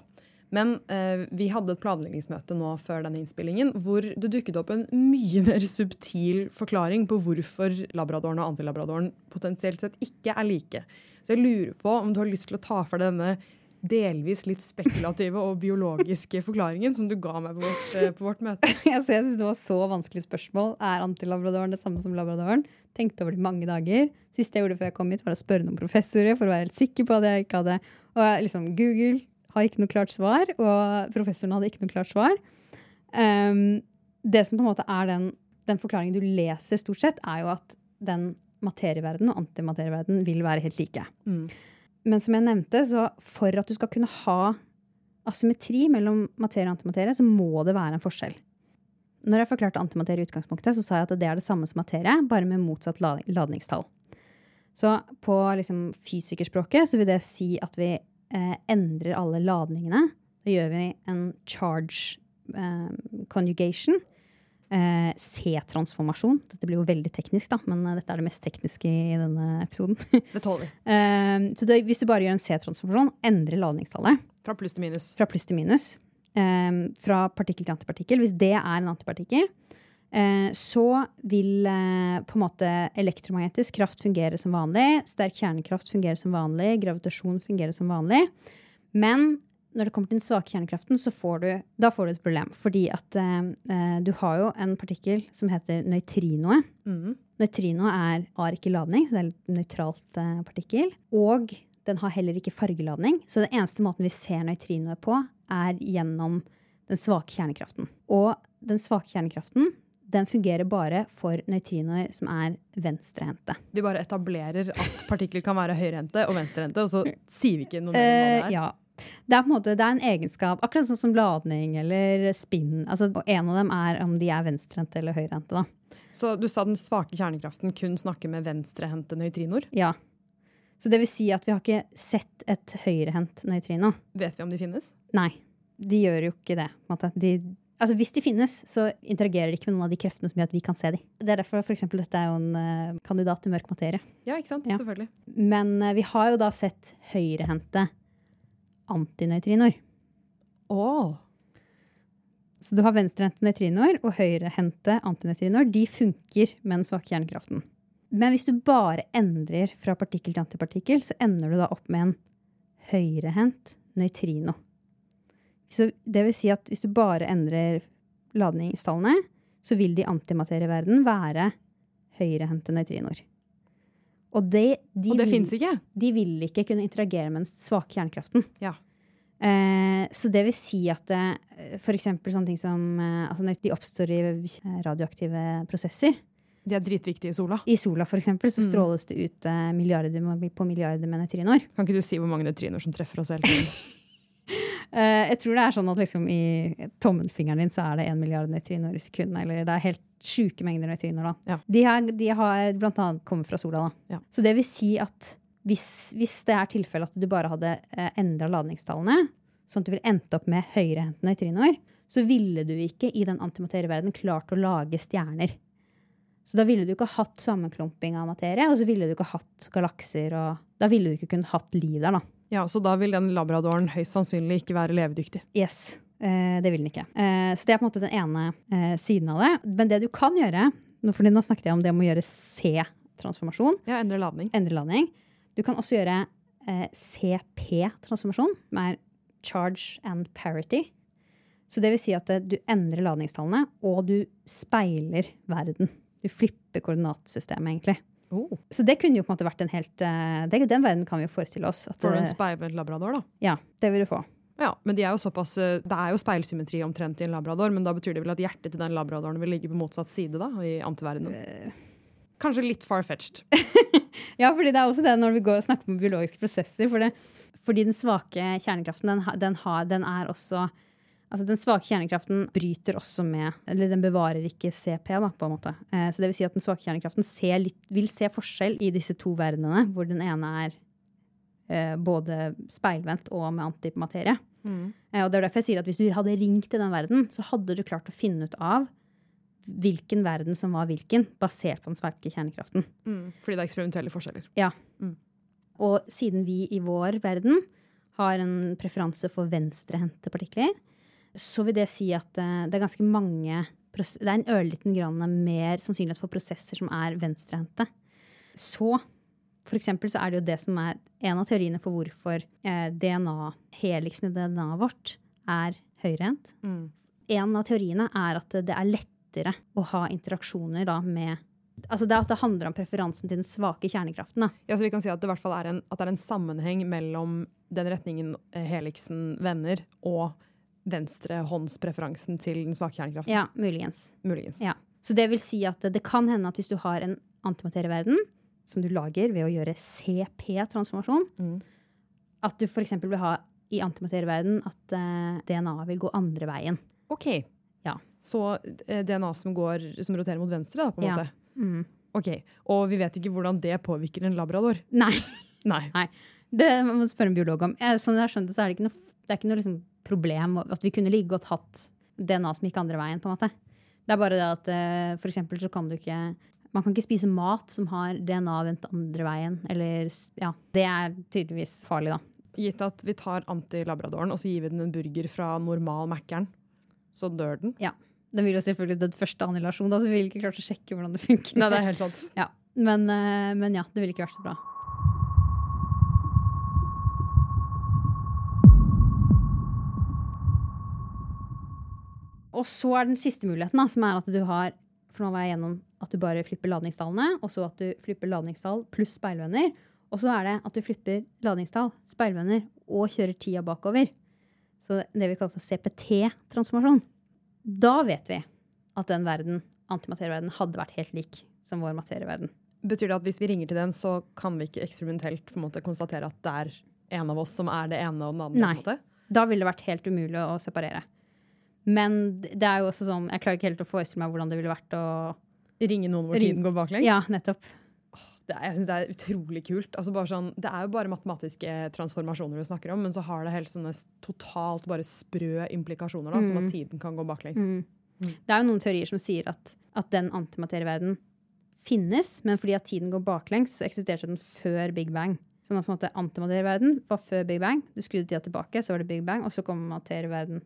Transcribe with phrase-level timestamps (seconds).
[0.54, 4.86] Men eh, vi hadde et planleggingsmøte nå før denne innspillingen hvor det dukket opp en
[4.94, 10.84] mye mer subtil forklaring på hvorfor labradoren og antilabradoren potensielt sett ikke er like.
[11.24, 13.36] Så jeg lurer på om du har lyst til å ta for deg denne
[13.84, 18.42] delvis litt spekulative og biologiske forklaringen som du ga meg på vårt, eh, på vårt
[18.44, 18.70] møte.
[18.88, 20.74] Jeg synes det var så vanskelig spørsmål.
[20.80, 22.64] Er antilabradoren det samme som labradoren?
[22.96, 24.08] Tenkte over det i mange dager.
[24.34, 26.66] Siste jeg gjorde før jeg kom hit, var å spørre noen professorer for å være
[26.66, 27.76] helt sikker på at jeg ikke hadde
[28.14, 29.20] Og liksom, Google
[29.54, 32.34] har ikke noe klart svar, og professoren hadde ikke noe klart svar.
[33.14, 33.82] Um,
[34.26, 35.28] det som på en måte er den,
[35.70, 38.32] den forklaringen du leser, stort sett, er jo at den
[38.64, 41.06] materieverdenen og antimaterieverdenen vil være helt like.
[41.28, 41.46] Mm.
[42.04, 44.54] Men som jeg nevnte, så for at du skal kunne ha
[45.28, 48.34] asymmetri mellom materie og antimaterie, så må det være en forskjell.
[49.24, 51.80] Når jeg forklarte antimaterie i utgangspunktet, så sa jeg at det er det samme som
[51.80, 53.86] materie, bare med motsatt ladningstall.
[54.76, 60.08] Så på liksom fysikerspråket så vil det si at vi eh, endrer alle ladningene.
[60.44, 62.18] Da gjør vi en charge
[62.52, 62.90] eh,
[63.32, 64.00] conjugation.
[64.72, 66.38] Eh, C-transformasjon.
[66.48, 69.60] Dette blir jo veldig teknisk, da, men eh, dette er det mest tekniske i denne
[69.62, 69.98] episoden.
[70.34, 70.70] Det tåler.
[70.88, 75.12] Eh, så det, hvis du bare gjør en C-transformasjon, endrer ladningstallet Fra pluss til minus.
[75.18, 75.86] fra pluss til minus,
[76.38, 79.46] eh, fra partikkel til antipartikkel, hvis det er en antipartikkel,
[80.16, 80.88] eh, så
[81.22, 81.68] vil
[82.24, 87.76] på en måte elektromagnetisk kraft fungere som vanlig, sterk kjernekraft fungere som vanlig, gravitasjon fungerer
[87.76, 88.24] som vanlig.
[88.96, 89.34] Men
[89.74, 91.48] når det kommer til den svake kjernekraften, så får du,
[91.82, 92.50] da får du et problem.
[92.54, 96.66] Fordi at eh, eh, du har jo en partikkel som heter nøytrinoet.
[96.86, 97.14] Mm.
[97.42, 100.92] Nøytrinoet er, har ikke ladning, så det er et nøytralt eh, partikkel.
[101.18, 101.54] Og
[101.84, 105.18] den har heller ikke fargeladning, så den eneste måten vi ser nøytrinoet på,
[105.52, 106.40] er gjennom
[106.88, 107.90] den svake kjernekraften.
[108.12, 109.72] Og den svake kjernekraften
[110.14, 113.56] den fungerer bare for nøytrinoer som er venstrehendte.
[113.74, 117.82] Vi bare etablerer at partikler kan være høyrehendte og venstrehendte, og så sier vi ikke
[117.82, 118.50] noe mer om Eh, det er.
[118.54, 118.66] ja.
[118.96, 122.84] Det er på en måte, det er en egenskap, akkurat sånn som ladning eller spinn.
[122.84, 125.62] Altså, og en av dem er om de er venstrehendte eller høyrehendte.
[125.62, 125.98] da.
[126.14, 129.66] Så du sa den svake kjernekraften kun snakker med venstrehendte nøytrinoer.
[129.74, 129.94] Ja.
[130.78, 133.94] Så det vil si at vi har ikke sett et høyrehendt nøytrino.
[134.20, 134.92] Vet vi om de finnes?
[135.16, 135.30] Nei,
[135.80, 136.68] de gjør jo ikke det.
[137.18, 137.32] De,
[137.80, 140.50] altså Hvis de finnes, så interagerer de ikke med noen av de kreftene som gjør
[140.52, 141.02] at vi kan se dem.
[141.18, 144.02] Det er derfor for eksempel, dette er jo en uh, kandidat til mørk materie.
[144.28, 144.70] Ja, ikke sant?
[144.70, 144.78] Ja.
[144.78, 145.08] Selvfølgelig.
[145.34, 147.88] Men uh, vi har jo da sett høyrehendte
[148.90, 149.76] antinøytrinoer.
[150.72, 151.14] Åh,
[152.60, 155.68] Så du har venstrehendte nøytrinoer og høyrehendte antinøytrinoer.
[155.68, 157.60] De funker med den svake hjernekraften.
[158.14, 162.06] Men hvis du bare endrer fra partikkel til antipartikkel, så ender du da opp med
[162.06, 162.14] en
[162.92, 164.54] høyrehendt nøytrino.
[165.68, 167.82] Så det vil si at hvis du bare endrer
[168.38, 169.16] ladningstallene,
[169.64, 171.50] så vil de antimaterieverdenen antimaterieverden være
[172.20, 173.22] høyrehendte nøytrinoer.
[174.34, 175.70] Og, det, de og det fins ikke?
[175.94, 178.42] de vil ikke kunne interagere med den svake kjernekraften.
[178.62, 178.74] Ja.
[179.44, 183.72] Eh, så det vil si at eh, for eksempel sånne ting som eh, altså de
[183.74, 186.16] oppstår i eh, radioaktive prosesser.
[186.64, 187.58] De er dritviktige i sola.
[187.68, 188.68] I sola for eksempel, så Mm.
[188.70, 191.66] stråles det ut milliarder på milliarder med nøytrinoer.
[191.76, 193.68] Kan ikke du si hvor mange nøytrinoer som treffer oss hele tiden?
[194.94, 196.42] Eh, jeg tror det er sånn at liksom i
[197.02, 199.42] tommelfingeren din så er det én milliard nøytrinoer i sekundet.
[199.42, 201.32] Eller det er helt sjuke mengder nøytrinoer.
[201.32, 201.54] da.
[201.54, 201.56] Ja.
[201.66, 203.88] De, har, de har blant annet kommet fra sola.
[203.88, 204.16] da.
[204.16, 204.20] Ja.
[204.30, 205.34] Så det vil si at
[205.64, 205.88] hvis,
[206.18, 209.26] hvis det er tilfellet at du bare hadde uh, endra ladningstallene,
[209.66, 211.78] sånn at du ville endt opp med høyrehendte nøytrinoer,
[212.14, 215.56] så ville du ikke i den antimaterieverdenen klart å lage stjerner.
[216.44, 219.68] Så da ville du ikke hatt sammenklumping av materie, og så ville du ikke hatt
[219.72, 222.20] galakser, og da ville du ikke kunnet hatt liv der, da.
[222.52, 225.40] Ja, Så da vil den labradoren høyst sannsynlig ikke være levedyktig.
[225.56, 227.06] Yes, eh, det vil den ikke.
[227.16, 229.52] Eh, så det er på en måte den ene eh, siden av det.
[229.64, 230.68] Men det du kan gjøre,
[231.12, 234.50] fordi nå snakket jeg om det om å gjøre C-transformasjon, Ja, endre ladning.
[234.54, 235.08] endre ladning.
[235.56, 236.24] Du kan også gjøre
[236.94, 238.96] CP-transformasjon, som er
[239.44, 240.90] charge and parity.
[241.68, 244.16] Så det vil si at du endrer ladningstallene, og du
[244.48, 245.90] speiler verden.
[246.22, 247.98] Du flipper koordinatsystemet, egentlig.
[248.34, 248.60] Oh.
[248.74, 251.20] Så det kunne jo på en måte vært en helt eh, det, Den verden kan
[251.20, 251.86] vi jo forestille oss.
[251.90, 253.22] At, For en eh, speilvendt labrador, da.
[253.44, 254.20] ja, det vil du få.
[254.60, 257.72] Ja, men de er jo såpass, eh, Det er jo speilsymmetri omtrent i en labrador,
[257.74, 260.38] men da betyr det vel at hjertet til den labradoren vil ligge på motsatt side,
[260.38, 261.72] da, i antiverdenen.
[262.42, 263.44] Kanskje litt far-fetched.
[264.38, 266.88] Ja, fordi det er også det når vi går og snakker om biologiske prosesser.
[266.90, 267.12] For det,
[267.66, 270.68] fordi den svake kjernekraften, den, den, har, den er også
[271.32, 275.54] Altså Den svake kjernekraften bryter også med Eller den bevarer ikke CP, da, på en
[275.56, 275.74] måte.
[275.90, 278.92] Eh, så det vil si at den svake kjernekraften ser litt, vil se forskjell i
[278.94, 280.76] disse to verdenene, hvor den ene er
[281.72, 284.36] eh, både speilvendt og med antimaterie.
[284.64, 287.26] Eh, og det er derfor jeg sier at hvis du hadde ringt til den verden,
[287.32, 288.88] så hadde du klart å finne ut av
[289.64, 292.84] hvilken verden som var hvilken, basert på den svake kjernekraften.
[293.08, 294.48] Mm, fordi det er eksperimentelle forskjeller.
[294.60, 294.70] Ja.
[295.00, 295.14] Mm.
[295.84, 297.62] Og siden vi i vår verden
[298.20, 300.74] har en preferanse for venstrehendte partikler,
[301.34, 303.64] så vil det si at eh, det er ganske mange
[303.94, 307.86] Det er en ørliten grann mer sannsynlighet for prosesser som er venstrehendte.
[308.58, 308.96] Så
[309.64, 312.88] for eksempel så er det jo det som er en av teoriene for hvorfor eh,
[312.90, 315.16] DNA, heliksen i DNA-et vårt
[315.50, 316.54] er høyrehendt.
[316.66, 316.84] Mm.
[317.38, 321.50] En av teoriene er at det er lettere å ha interaksjoner da med
[321.90, 324.44] Altså det, det handler om preferansen til den svake kjernekraften.
[324.44, 324.62] da.
[324.70, 326.20] Ja, så vi kan si at det hvert fall er en, at det er en
[326.20, 327.32] sammenheng mellom
[327.74, 330.38] den retningen heliksen vender, og
[330.90, 333.32] venstrehåndspreferansen til den svake kjernekraften.
[333.32, 334.12] Ja, muligens.
[334.26, 334.60] Muligens.
[334.62, 334.74] Ja.
[335.04, 338.16] Så det vil si at det kan hende at hvis du har en antimaterieverden
[338.66, 341.60] som du lager ved å gjøre CP-transformasjon, Mm.
[342.42, 342.92] at du f.eks.
[343.02, 343.36] vil ha
[343.72, 346.78] i antimaterieverden at uh, DNA vil gå andre veien.
[347.10, 347.26] OK.
[347.84, 347.98] Ja.
[348.20, 351.16] Så uh, DNA som, går, som roterer mot venstre, da, på en Ja.
[351.16, 351.30] måte.
[351.56, 351.84] Mm.
[352.14, 352.28] Ok,
[352.70, 354.78] Og vi vet ikke hvordan det påvirker en labrador.
[354.92, 355.10] Nei,
[355.66, 356.08] Nei.
[356.54, 357.72] det må man spørre en biolog om.
[357.80, 358.94] Eh, Sånn jeg har skjønt det, så er det ikke noe,
[359.26, 359.76] det er ikke noe liksom
[360.06, 361.84] problem at vi kunne like godt hatt
[362.16, 363.20] DNA som gikk andre veien.
[363.20, 363.50] på en måte.
[364.04, 366.18] Det er bare det at eh, for eksempel så kan du ikke
[366.74, 369.58] man kan ikke spise mat som har DNA vendt andre veien.
[369.70, 370.08] Eller,
[370.40, 372.18] ja, det er tydeligvis farlig, da.
[372.58, 376.48] Gitt at vi tar antilabradoren og så gir vi den en burger fra normal Mækkern,
[377.14, 377.76] så dør den.
[377.82, 377.94] Ja.
[378.34, 380.96] Den vil jo selvfølgelig dødd første annihilasjon, da, så vi vil ikke klart å sjekke
[380.96, 381.58] hvordan det funker.
[381.62, 382.24] Nei, det er helt sant.
[382.40, 382.50] ja.
[382.74, 384.58] men, eh, men ja, det ville ikke vært så bra.
[392.54, 394.74] Og så er den siste muligheten, da, som er at du har
[395.14, 398.28] For nå var jeg gjennom at du bare flipper ladningstallene, og så at du flipper
[398.28, 399.70] ladningstall pluss speilvenner.
[400.10, 404.10] Og så er det at du flipper ladningstall, speilvenner og kjører tida bakover.
[404.82, 406.98] Så det vi kaller for CPT-transformasjon.
[407.62, 408.40] Da vet vi
[408.98, 409.62] at den verden,
[409.94, 412.50] antimaterieverden, hadde vært helt lik som vår materieverden.
[412.84, 415.68] Betyr det at hvis vi ringer til den, så kan vi ikke eksperimentelt på en
[415.68, 416.74] måte konstatere at det er
[417.20, 418.66] en av oss som er det ene og den andre?
[418.66, 418.98] Nei.
[419.32, 421.06] Da ville det vært helt umulig å separere.
[421.84, 424.60] Men det er jo også sånn, jeg klarer ikke helt å forestille meg hvordan det
[424.60, 425.06] ville vært å
[425.84, 427.04] Ringe noen hvor tiden går baklengs?
[427.04, 427.66] Ja, nettopp.
[428.44, 429.96] Det er, jeg synes det er utrolig kult.
[430.00, 433.54] Altså sånn, det er jo bare matematiske transformasjoner du snakker om, men så har det
[433.54, 433.92] helt sånne
[434.24, 437.60] totalt bare sprø implikasjoner, da, som at tiden kan gå baklengs.
[437.60, 437.82] Mm.
[438.20, 441.18] Det er jo noen teorier som sier at, at den antimaterieverdenen
[441.84, 445.36] finnes, men fordi at tiden går baklengs, så eksisterte den før Big Bang.
[445.64, 447.80] Sånn at på en måte antimaterieverden var før Big Bang.
[447.96, 450.60] Du skrudde tida tilbake, så var det Big Bang, og så kom materieverden.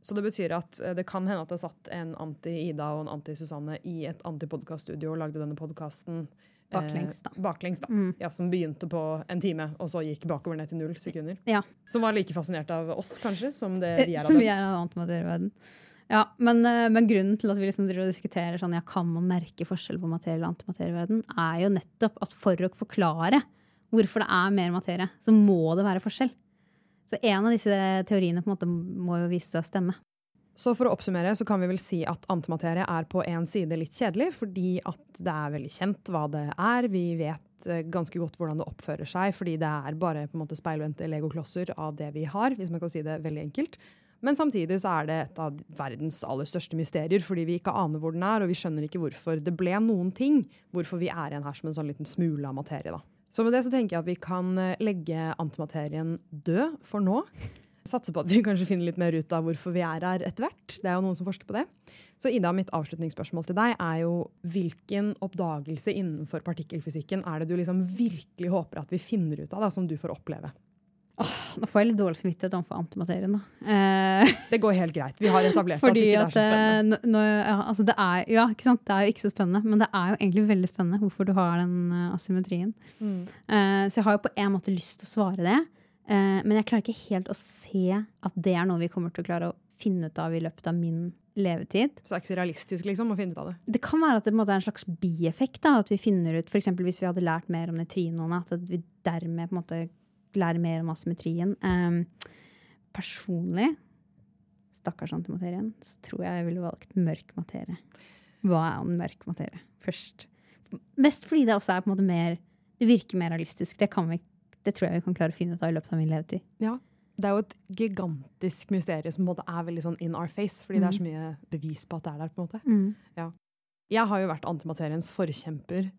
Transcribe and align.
Så 0.00 0.16
det 0.16 0.24
betyr 0.24 0.54
at 0.56 0.80
eh, 0.80 0.94
det 0.96 1.06
kan 1.08 1.26
hende 1.28 1.42
at 1.44 1.52
det 1.52 1.60
satt 1.62 1.90
en 1.94 2.14
anti-Ida 2.20 2.92
og 2.96 3.04
en 3.04 3.12
anti-Susanne 3.18 3.80
i 3.88 4.06
et 4.10 4.22
antipodkaststudio 4.28 5.12
og 5.14 5.20
lagde 5.24 5.42
denne 5.42 5.58
podkasten 5.58 6.26
Baklengs, 6.70 7.18
da. 7.24 7.32
baklengs, 7.34 7.80
da. 7.82 7.88
Mm. 7.90 8.12
Ja, 8.20 8.30
som 8.30 8.50
begynte 8.50 8.86
på 8.86 9.00
en 9.26 9.40
time, 9.42 9.72
og 9.82 9.88
så 9.90 10.04
gikk 10.06 10.22
bakover 10.30 10.54
ned 10.60 10.70
til 10.70 10.78
null 10.78 10.94
sekunder. 11.02 11.38
Ja. 11.50 11.64
Som 11.90 12.04
var 12.06 12.14
like 12.14 12.34
fascinert 12.36 12.70
av 12.70 12.92
oss, 12.94 13.16
kanskje, 13.18 13.50
som 13.54 13.80
det 13.82 13.90
vi 14.04 14.14
er 14.14 14.22
av 14.22 14.30
Som 14.30 14.38
dem. 14.38 14.44
vi 14.44 14.50
er 14.52 14.62
av 14.62 14.76
antimaterieverden. 14.84 15.50
Ja, 16.10 16.24
men, 16.38 16.62
eh, 16.66 16.88
men 16.90 17.06
grunnen 17.10 17.38
til 17.38 17.50
at 17.50 17.58
vi 17.58 17.66
liksom 17.66 17.88
diskuterer 17.90 18.58
sånn, 18.58 18.74
ja, 18.74 18.82
kan 18.86 19.06
man 19.06 19.26
merke 19.30 19.66
forskjell 19.66 19.98
på 20.02 20.10
materie 20.10 20.42
og 20.42 20.52
antimaterieverden, 20.52 21.24
er 21.38 21.64
jo 21.64 21.72
nettopp 21.74 22.22
at 22.22 22.34
for 22.34 22.54
å 22.54 22.70
forklare 22.74 23.42
hvorfor 23.90 24.22
det 24.22 24.30
er 24.30 24.54
mer 24.54 24.70
materie, 24.74 25.10
så 25.22 25.34
må 25.34 25.74
det 25.78 25.86
være 25.86 26.02
forskjell. 26.02 26.30
Så 27.10 27.18
en 27.22 27.42
av 27.42 27.50
disse 27.50 27.74
teoriene 28.06 28.42
på 28.44 28.50
en 28.50 28.54
måte 28.54 28.70
må 28.70 29.18
jo 29.18 29.30
vise 29.32 29.50
seg 29.50 29.64
å 29.64 29.66
stemme. 29.66 29.96
Så 30.60 30.74
for 30.76 30.86
å 30.86 30.92
oppsummere 30.94 31.32
så 31.38 31.46
kan 31.48 31.62
vi 31.62 31.70
vel 31.70 31.80
si 31.80 32.02
at 32.06 32.26
antimaterie 32.30 32.84
er 32.84 33.06
på 33.10 33.22
en 33.24 33.46
side 33.48 33.78
litt 33.80 33.96
kjedelig, 33.96 34.28
fordi 34.36 34.74
at 34.86 35.00
det 35.18 35.32
er 35.32 35.54
veldig 35.54 35.70
kjent 35.72 36.10
hva 36.12 36.26
det 36.30 36.44
er. 36.52 36.88
Vi 36.92 37.04
vet 37.18 37.70
eh, 37.70 37.80
ganske 37.88 38.20
godt 38.20 38.36
hvordan 38.38 38.60
det 38.60 38.66
oppfører 38.68 39.08
seg, 39.08 39.32
fordi 39.36 39.56
det 39.62 39.70
er 39.70 39.96
bare 39.98 40.26
på 40.28 40.36
en 40.36 40.44
måte 40.44 40.58
speilvendte 40.58 41.08
legoklosser 41.10 41.72
av 41.78 41.96
det 41.98 42.12
vi 42.14 42.26
har, 42.28 42.54
hvis 42.58 42.70
man 42.70 42.82
kan 42.82 42.92
si 42.92 43.02
det 43.06 43.22
veldig 43.24 43.46
enkelt. 43.48 43.80
Men 44.20 44.36
samtidig 44.36 44.76
så 44.82 44.92
er 44.98 45.08
det 45.08 45.18
et 45.22 45.40
av 45.40 45.56
verdens 45.78 46.20
aller 46.28 46.48
største 46.48 46.76
mysterier, 46.76 47.24
fordi 47.24 47.46
vi 47.48 47.56
ikke 47.56 47.72
aner 47.72 48.02
hvor 48.02 48.12
den 48.12 48.26
er, 48.26 48.44
og 48.44 48.52
vi 48.52 48.58
skjønner 48.60 48.84
ikke 48.84 49.00
hvorfor 49.00 49.40
det 49.40 49.54
ble 49.56 49.78
noen 49.80 50.12
ting. 50.12 50.42
Hvorfor 50.76 51.00
vi 51.00 51.08
er 51.08 51.32
igjen 51.32 51.46
her 51.46 51.56
som 51.56 51.70
en 51.70 51.78
sånn 51.78 51.88
liten 51.88 52.08
smule 52.08 52.44
av 52.50 52.58
materie. 52.60 52.92
da. 52.92 53.00
Så 53.30 53.46
med 53.46 53.54
det 53.54 53.62
så 53.64 53.70
tenker 53.72 53.96
jeg 53.96 54.02
at 54.02 54.10
vi 54.10 54.18
kan 54.18 54.52
eh, 54.58 54.76
legge 54.82 55.30
antimaterien 55.38 56.16
død 56.30 56.78
for 56.86 57.02
nå. 57.04 57.22
Satse 57.86 58.12
på 58.12 58.24
at 58.24 58.30
vi 58.30 58.42
kanskje 58.46 58.68
finner 58.68 58.90
litt 58.90 59.00
mer 59.00 59.14
ut 59.14 59.34
av 59.34 59.46
hvorfor 59.46 59.74
vi 59.74 59.84
er 59.86 60.06
her 60.06 60.24
etter 60.26 60.48
hvert. 60.48 60.76
Det 60.76 60.90
er 60.90 60.98
jo 60.98 61.04
noen 61.06 61.18
som 61.18 61.28
forsker 61.28 61.48
på 61.48 61.56
det. 61.56 61.64
Så 62.20 62.32
Ida, 62.34 62.52
mitt 62.52 62.72
avslutningsspørsmål 62.76 63.46
til 63.48 63.56
deg 63.56 63.76
er 63.78 64.00
jo 64.02 64.14
hvilken 64.52 65.14
oppdagelse 65.24 65.94
innenfor 65.94 66.42
partikkelfysikken 66.44 67.22
er 67.28 67.40
det 67.40 67.48
du 67.50 67.54
liksom 67.56 67.84
virkelig 67.86 68.50
håper 68.52 68.82
at 68.82 68.92
vi 68.92 69.00
finner 69.00 69.40
ut 69.40 69.54
av, 69.54 69.64
da, 69.64 69.70
som 69.72 69.86
du 69.88 69.96
får 70.00 70.18
oppleve? 70.18 70.50
Nå 71.60 71.68
får 71.68 71.82
jeg 71.82 71.88
litt 71.90 71.98
dårlig 71.98 72.18
samvittighet 72.20 72.54
overfor 72.56 72.78
antimaterien, 72.80 73.34
da. 73.36 73.40
Eh, 73.74 74.32
Det 74.50 74.60
går 74.62 74.76
helt 74.78 74.94
greit. 74.96 75.18
Vi 75.20 75.30
har 75.32 75.48
etablert 75.48 75.82
at 75.82 75.90
ikke 75.90 75.94
det 75.98 76.14
er 76.16 76.30
så 76.32 76.44
spennende. 76.44 77.00
eh, 77.02 77.10
nå, 77.12 77.24
ja, 77.24 77.56
altså 77.72 77.86
det 77.86 77.96
er, 77.96 78.24
ja, 78.32 78.46
ikke? 78.54 78.76
Det 78.80 78.94
er 78.96 79.04
jo 79.04 79.14
ikke 79.14 79.24
så 79.26 79.32
spennende, 79.34 79.62
men 79.64 79.82
det 79.84 79.90
er 79.92 80.12
jo 80.12 80.18
egentlig 80.20 80.46
veldig 80.48 80.70
spennende 80.72 81.02
hvorfor 81.02 81.28
du 81.28 81.34
har 81.36 81.60
den 81.60 81.76
uh, 81.92 82.14
asymmetrien. 82.16 82.72
Mm. 83.00 83.20
Eh, 83.28 83.84
så 83.90 84.00
jeg 84.00 84.08
har 84.08 84.18
jo 84.18 84.24
på 84.26 84.34
en 84.36 84.54
måte 84.56 84.74
lyst 84.74 85.02
til 85.02 85.10
å 85.10 85.14
svare 85.14 85.46
det, 85.46 85.58
eh, 86.10 86.40
men 86.44 86.56
jeg 86.58 86.68
klarer 86.72 86.86
ikke 86.86 87.08
helt 87.10 87.32
å 87.32 87.36
se 87.36 87.86
at 88.00 88.36
det 88.36 88.56
er 88.56 88.68
noe 88.70 88.80
vi 88.80 88.90
kommer 88.92 89.12
til 89.14 89.24
å 89.26 89.30
klare 89.30 89.52
å 89.52 89.58
finne 89.80 90.10
ut 90.10 90.18
av 90.20 90.34
i 90.36 90.42
løpet 90.44 90.66
av 90.68 90.76
min 90.76 91.10
levetid. 91.40 92.00
Så 92.02 92.10
det 92.10 92.16
er 92.16 92.22
ikke 92.22 92.32
så 92.32 92.40
realistisk 92.40 92.88
liksom, 92.88 93.12
å 93.12 93.16
finne 93.18 93.36
ut 93.36 93.40
av 93.40 93.52
det. 93.52 93.56
Det 93.76 93.80
kan 93.84 94.02
være 94.02 94.20
at 94.20 94.26
det 94.28 94.34
måte 94.36 94.52
er 94.52 94.60
en 94.60 94.66
slags 94.66 94.84
bieffekt. 94.84 95.62
da, 95.62 95.78
At 95.80 95.92
vi 95.92 95.98
finner 96.00 96.36
ut, 96.40 96.50
for 96.50 96.58
Hvis 96.60 97.00
vi 97.00 97.06
hadde 97.06 97.24
lært 97.24 97.48
mer 97.48 97.70
om 97.70 97.78
nøytrinoene, 97.78 98.42
at 98.42 98.52
vi 98.68 98.82
dermed 99.06 99.48
på 99.48 99.56
en 99.56 99.62
måte 99.62 99.80
lærer 100.38 100.60
mer 100.62 100.82
om 100.82 100.90
asymmetrien. 100.92 101.54
Um, 101.64 102.04
personlig, 102.96 103.68
stakkars 104.80 105.14
antimaterien, 105.16 105.72
så 105.84 105.98
tror 106.06 106.24
jeg 106.24 106.40
jeg 106.40 106.48
ville 106.48 106.64
valgt 106.64 106.96
mørk 106.98 107.34
materie. 107.38 107.78
Hva 108.46 108.62
er 108.68 108.84
en 108.84 108.98
mørk 109.00 109.26
materie? 109.28 109.60
Først. 109.84 110.26
Mest 111.00 111.26
fordi 111.28 111.46
det 111.48 111.56
også 111.56 111.74
er 111.74 111.82
på 111.82 111.90
en 111.90 111.96
måte 111.96 112.06
mer 112.06 112.36
Det 112.80 112.86
virker 112.88 113.18
mer 113.20 113.34
realistisk. 113.34 113.76
Det, 113.76 113.90
kan 113.92 114.06
vi, 114.08 114.16
det 114.64 114.72
tror 114.72 114.86
jeg 114.88 115.00
vi 115.00 115.04
kan 115.04 115.16
klare 115.18 115.34
å 115.34 115.36
finne 115.36 115.58
ut 115.58 115.64
av 115.66 115.68
i 115.68 115.74
løpet 115.76 115.92
av 115.92 115.98
min 116.00 116.08
levetid. 116.08 116.40
Ja. 116.64 116.78
Det 117.20 117.28
er 117.28 117.34
jo 117.36 117.42
et 117.42 117.56
gigantisk 117.76 118.70
mysterium 118.72 119.12
som 119.12 119.20
på 119.20 119.26
en 119.26 119.30
måte 119.34 119.44
er 119.44 119.66
veldig 119.66 119.82
sånn 119.84 119.98
in 120.00 120.14
our 120.16 120.30
face, 120.32 120.64
fordi 120.64 120.80
det 120.80 120.88
er 120.88 120.96
så 120.96 121.04
mye 121.04 121.26
bevis 121.52 121.82
på 121.84 121.98
at 121.98 122.06
det 122.06 122.14
er 122.14 122.22
der. 122.22 122.30
på 122.32 122.40
en 122.40 122.48
måte. 122.48 122.60
Jeg 123.92 124.06
har 124.08 124.22
jo 124.22 124.30
vært 124.30 124.48
antimateriens 124.48 125.10
forkjemper 125.12 125.90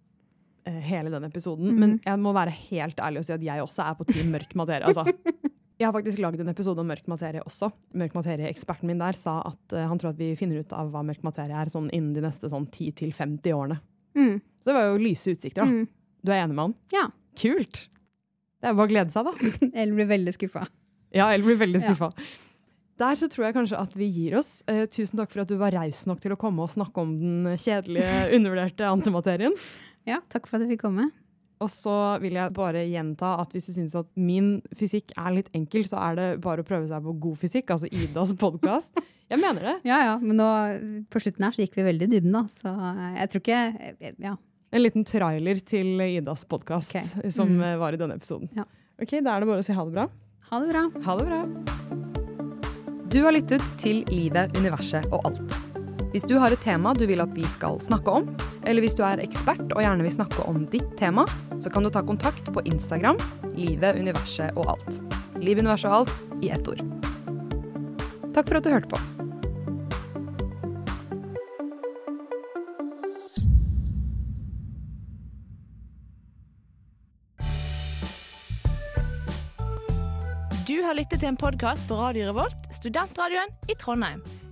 hele 0.65 1.09
den 1.13 1.25
episoden, 1.25 1.73
men 1.79 1.95
jeg 2.05 2.19
må 2.21 2.33
være 2.35 2.53
helt 2.69 2.99
ærlig 3.01 3.23
og 3.23 3.27
si 3.27 3.33
at 3.33 3.45
jeg 3.45 3.63
også 3.63 3.85
er 3.87 3.97
på 3.97 4.07
team 4.11 4.29
mørk 4.35 4.53
materie. 4.59 4.85
altså. 4.85 5.07
Jeg 5.81 5.87
har 5.89 5.95
faktisk 5.95 6.19
lagd 6.21 6.41
en 6.43 6.51
episode 6.51 6.77
om 6.83 6.85
mørk 6.91 7.07
materie 7.09 7.41
også. 7.41 7.71
Mørk 7.97 8.13
materie-Eksperten 8.13 8.85
min 8.85 8.99
der 9.01 9.17
sa 9.17 9.39
at 9.49 9.73
uh, 9.73 9.87
han 9.89 9.97
tror 9.97 10.11
at 10.11 10.19
vi 10.19 10.35
finner 10.37 10.61
ut 10.61 10.75
av 10.77 10.91
hva 10.93 11.01
mørk 11.07 11.23
materie 11.25 11.57
er 11.57 11.71
sånn 11.73 11.87
innen 11.89 12.11
de 12.13 12.21
neste 12.21 12.51
sånn 12.51 12.67
10-50 12.69 13.55
årene. 13.57 13.79
Mm. 14.13 14.35
Så 14.61 14.69
det 14.69 14.75
var 14.77 14.91
jo 14.91 15.01
lyse 15.01 15.33
utsikter. 15.33 15.63
da. 15.63 15.65
Mm. 15.65 15.87
Du 16.21 16.29
er 16.29 16.43
enig 16.43 16.53
med 16.53 16.67
han? 16.67 16.77
Ja. 16.93 17.07
Kult! 17.41 17.87
Det 18.61 18.69
er 18.69 18.77
bare 18.77 18.85
å 18.85 18.91
glede 18.91 19.15
seg, 19.15 19.25
da. 19.25 19.51
Eller 19.81 19.97
blir 19.97 20.09
veldig 20.11 20.35
skuffa. 20.37 20.67
Ja, 21.17 21.31
eller 21.33 21.43
blir 21.43 21.57
veldig 21.59 21.81
Ja. 21.81 22.11
Der 23.01 23.17
så 23.17 23.25
tror 23.27 23.47
jeg 23.47 23.55
kanskje 23.55 23.79
at 23.81 23.95
vi 23.97 24.05
gir 24.05 24.37
oss. 24.37 24.59
Uh, 24.69 24.85
tusen 24.85 25.17
takk 25.17 25.31
for 25.33 25.41
at 25.41 25.49
du 25.49 25.57
var 25.57 25.73
raus 25.73 26.05
nok 26.05 26.21
til 26.21 26.35
å 26.35 26.37
komme 26.39 26.61
og 26.61 26.69
snakke 26.69 27.01
om 27.01 27.15
den 27.17 27.57
kjedelige, 27.57 28.27
undervurderte 28.37 28.85
antimaterien. 28.85 29.57
Ja, 30.09 30.19
takk 30.33 30.47
for 30.49 30.57
at 30.57 30.65
jeg 30.65 30.77
fikk 30.77 30.85
komme. 30.87 31.09
Og 31.61 31.69
så 31.69 31.93
vil 32.23 32.33
jeg 32.39 32.53
bare 32.57 32.81
gjenta 32.89 33.35
at 33.43 33.51
hvis 33.53 33.67
du 33.69 33.73
syns 33.75 33.93
at 33.99 34.07
min 34.17 34.61
fysikk 34.73 35.11
er 35.13 35.35
litt 35.35 35.49
enkel, 35.53 35.83
så 35.85 35.99
er 36.01 36.15
det 36.17 36.27
bare 36.41 36.63
å 36.63 36.65
prøve 36.65 36.87
seg 36.89 37.03
på 37.05 37.13
god 37.21 37.37
fysikk, 37.37 37.69
altså 37.75 37.89
Idas 37.93 38.33
podkast. 38.41 38.97
Jeg 39.29 39.39
mener 39.39 39.61
det. 39.67 39.75
Ja, 39.87 39.99
ja, 40.09 40.15
men 40.19 40.35
nå, 40.41 40.47
på 41.13 41.21
slutten 41.21 41.45
her 41.45 41.53
så 41.55 41.61
gikk 41.61 41.77
vi 41.77 41.85
veldig 41.85 42.07
i 42.09 42.11
dybden, 42.15 42.33
da. 42.33 42.41
Så 42.49 42.73
jeg 43.19 43.29
tror 43.31 43.43
ikke 43.45 44.15
Ja. 44.25 44.33
En 44.73 44.81
liten 44.81 45.03
trailer 45.05 45.59
til 45.67 45.99
Idas 46.01 46.45
podkast 46.47 46.95
okay. 46.95 47.29
som 47.29 47.49
Mm. 47.53 47.59
som 47.61 47.79
var 47.79 47.93
i 47.93 47.97
denne 48.01 48.15
episoden. 48.17 48.49
Ja. 48.55 48.63
Ok, 49.01 49.21
Da 49.21 49.35
er 49.35 49.39
det 49.41 49.47
bare 49.47 49.59
å 49.59 49.63
si 49.63 49.73
ha 49.73 49.85
det 49.85 49.93
bra. 49.93 50.07
Ha 50.49 50.59
det 50.59 50.69
bra. 50.73 50.83
Ha 51.05 51.17
det 51.17 51.25
bra. 51.27 51.41
Du 53.11 53.21
har 53.23 53.33
lyttet 53.33 53.61
til 53.77 54.03
Livet, 54.07 54.55
universet 54.57 55.05
og 55.11 55.25
alt. 55.27 55.70
Hvis 56.11 56.25
du 56.27 56.33
har 56.43 56.51
et 56.51 56.59
tema 56.59 56.91
du 56.91 57.05
vil 57.07 57.23
at 57.23 57.31
vi 57.31 57.45
skal 57.47 57.77
snakke 57.79 58.11
om, 58.11 58.25
eller 58.67 58.83
hvis 58.83 58.97
du 58.99 59.03
er 59.07 59.21
ekspert 59.23 59.63
og 59.71 59.79
gjerne 59.79 60.03
vil 60.03 60.11
snakke 60.11 60.43
om 60.43 60.65
ditt 60.67 60.89
tema, 60.99 61.23
så 61.55 61.71
kan 61.71 61.87
du 61.87 61.89
ta 61.89 62.03
kontakt 62.03 62.51
på 62.51 62.63
Instagram 62.67 63.15
Livet, 63.55 63.95
universet 63.95 64.51
og 64.59 64.73
alt. 64.75 64.99
Liv, 65.39 65.63
universet 65.63 65.87
og 65.87 66.01
alt 66.01 66.43
i 66.43 66.51
ett 66.51 66.67
ord. 66.67 66.83
Takk 68.35 68.43
for 68.51 68.59
at 68.59 68.67
du 68.67 68.73
hørte 68.75 68.91
på. 68.91 68.99
Du 80.67 80.77
har 80.83 80.99
lyttet 80.99 81.23
til 81.23 81.31
en 81.31 81.39
podkast 81.39 81.87
på 81.87 82.03
Radio 82.03 82.33
Revolt, 82.33 82.71
studentradioen 82.75 83.51
i 83.71 83.79
Trondheim. 83.79 84.23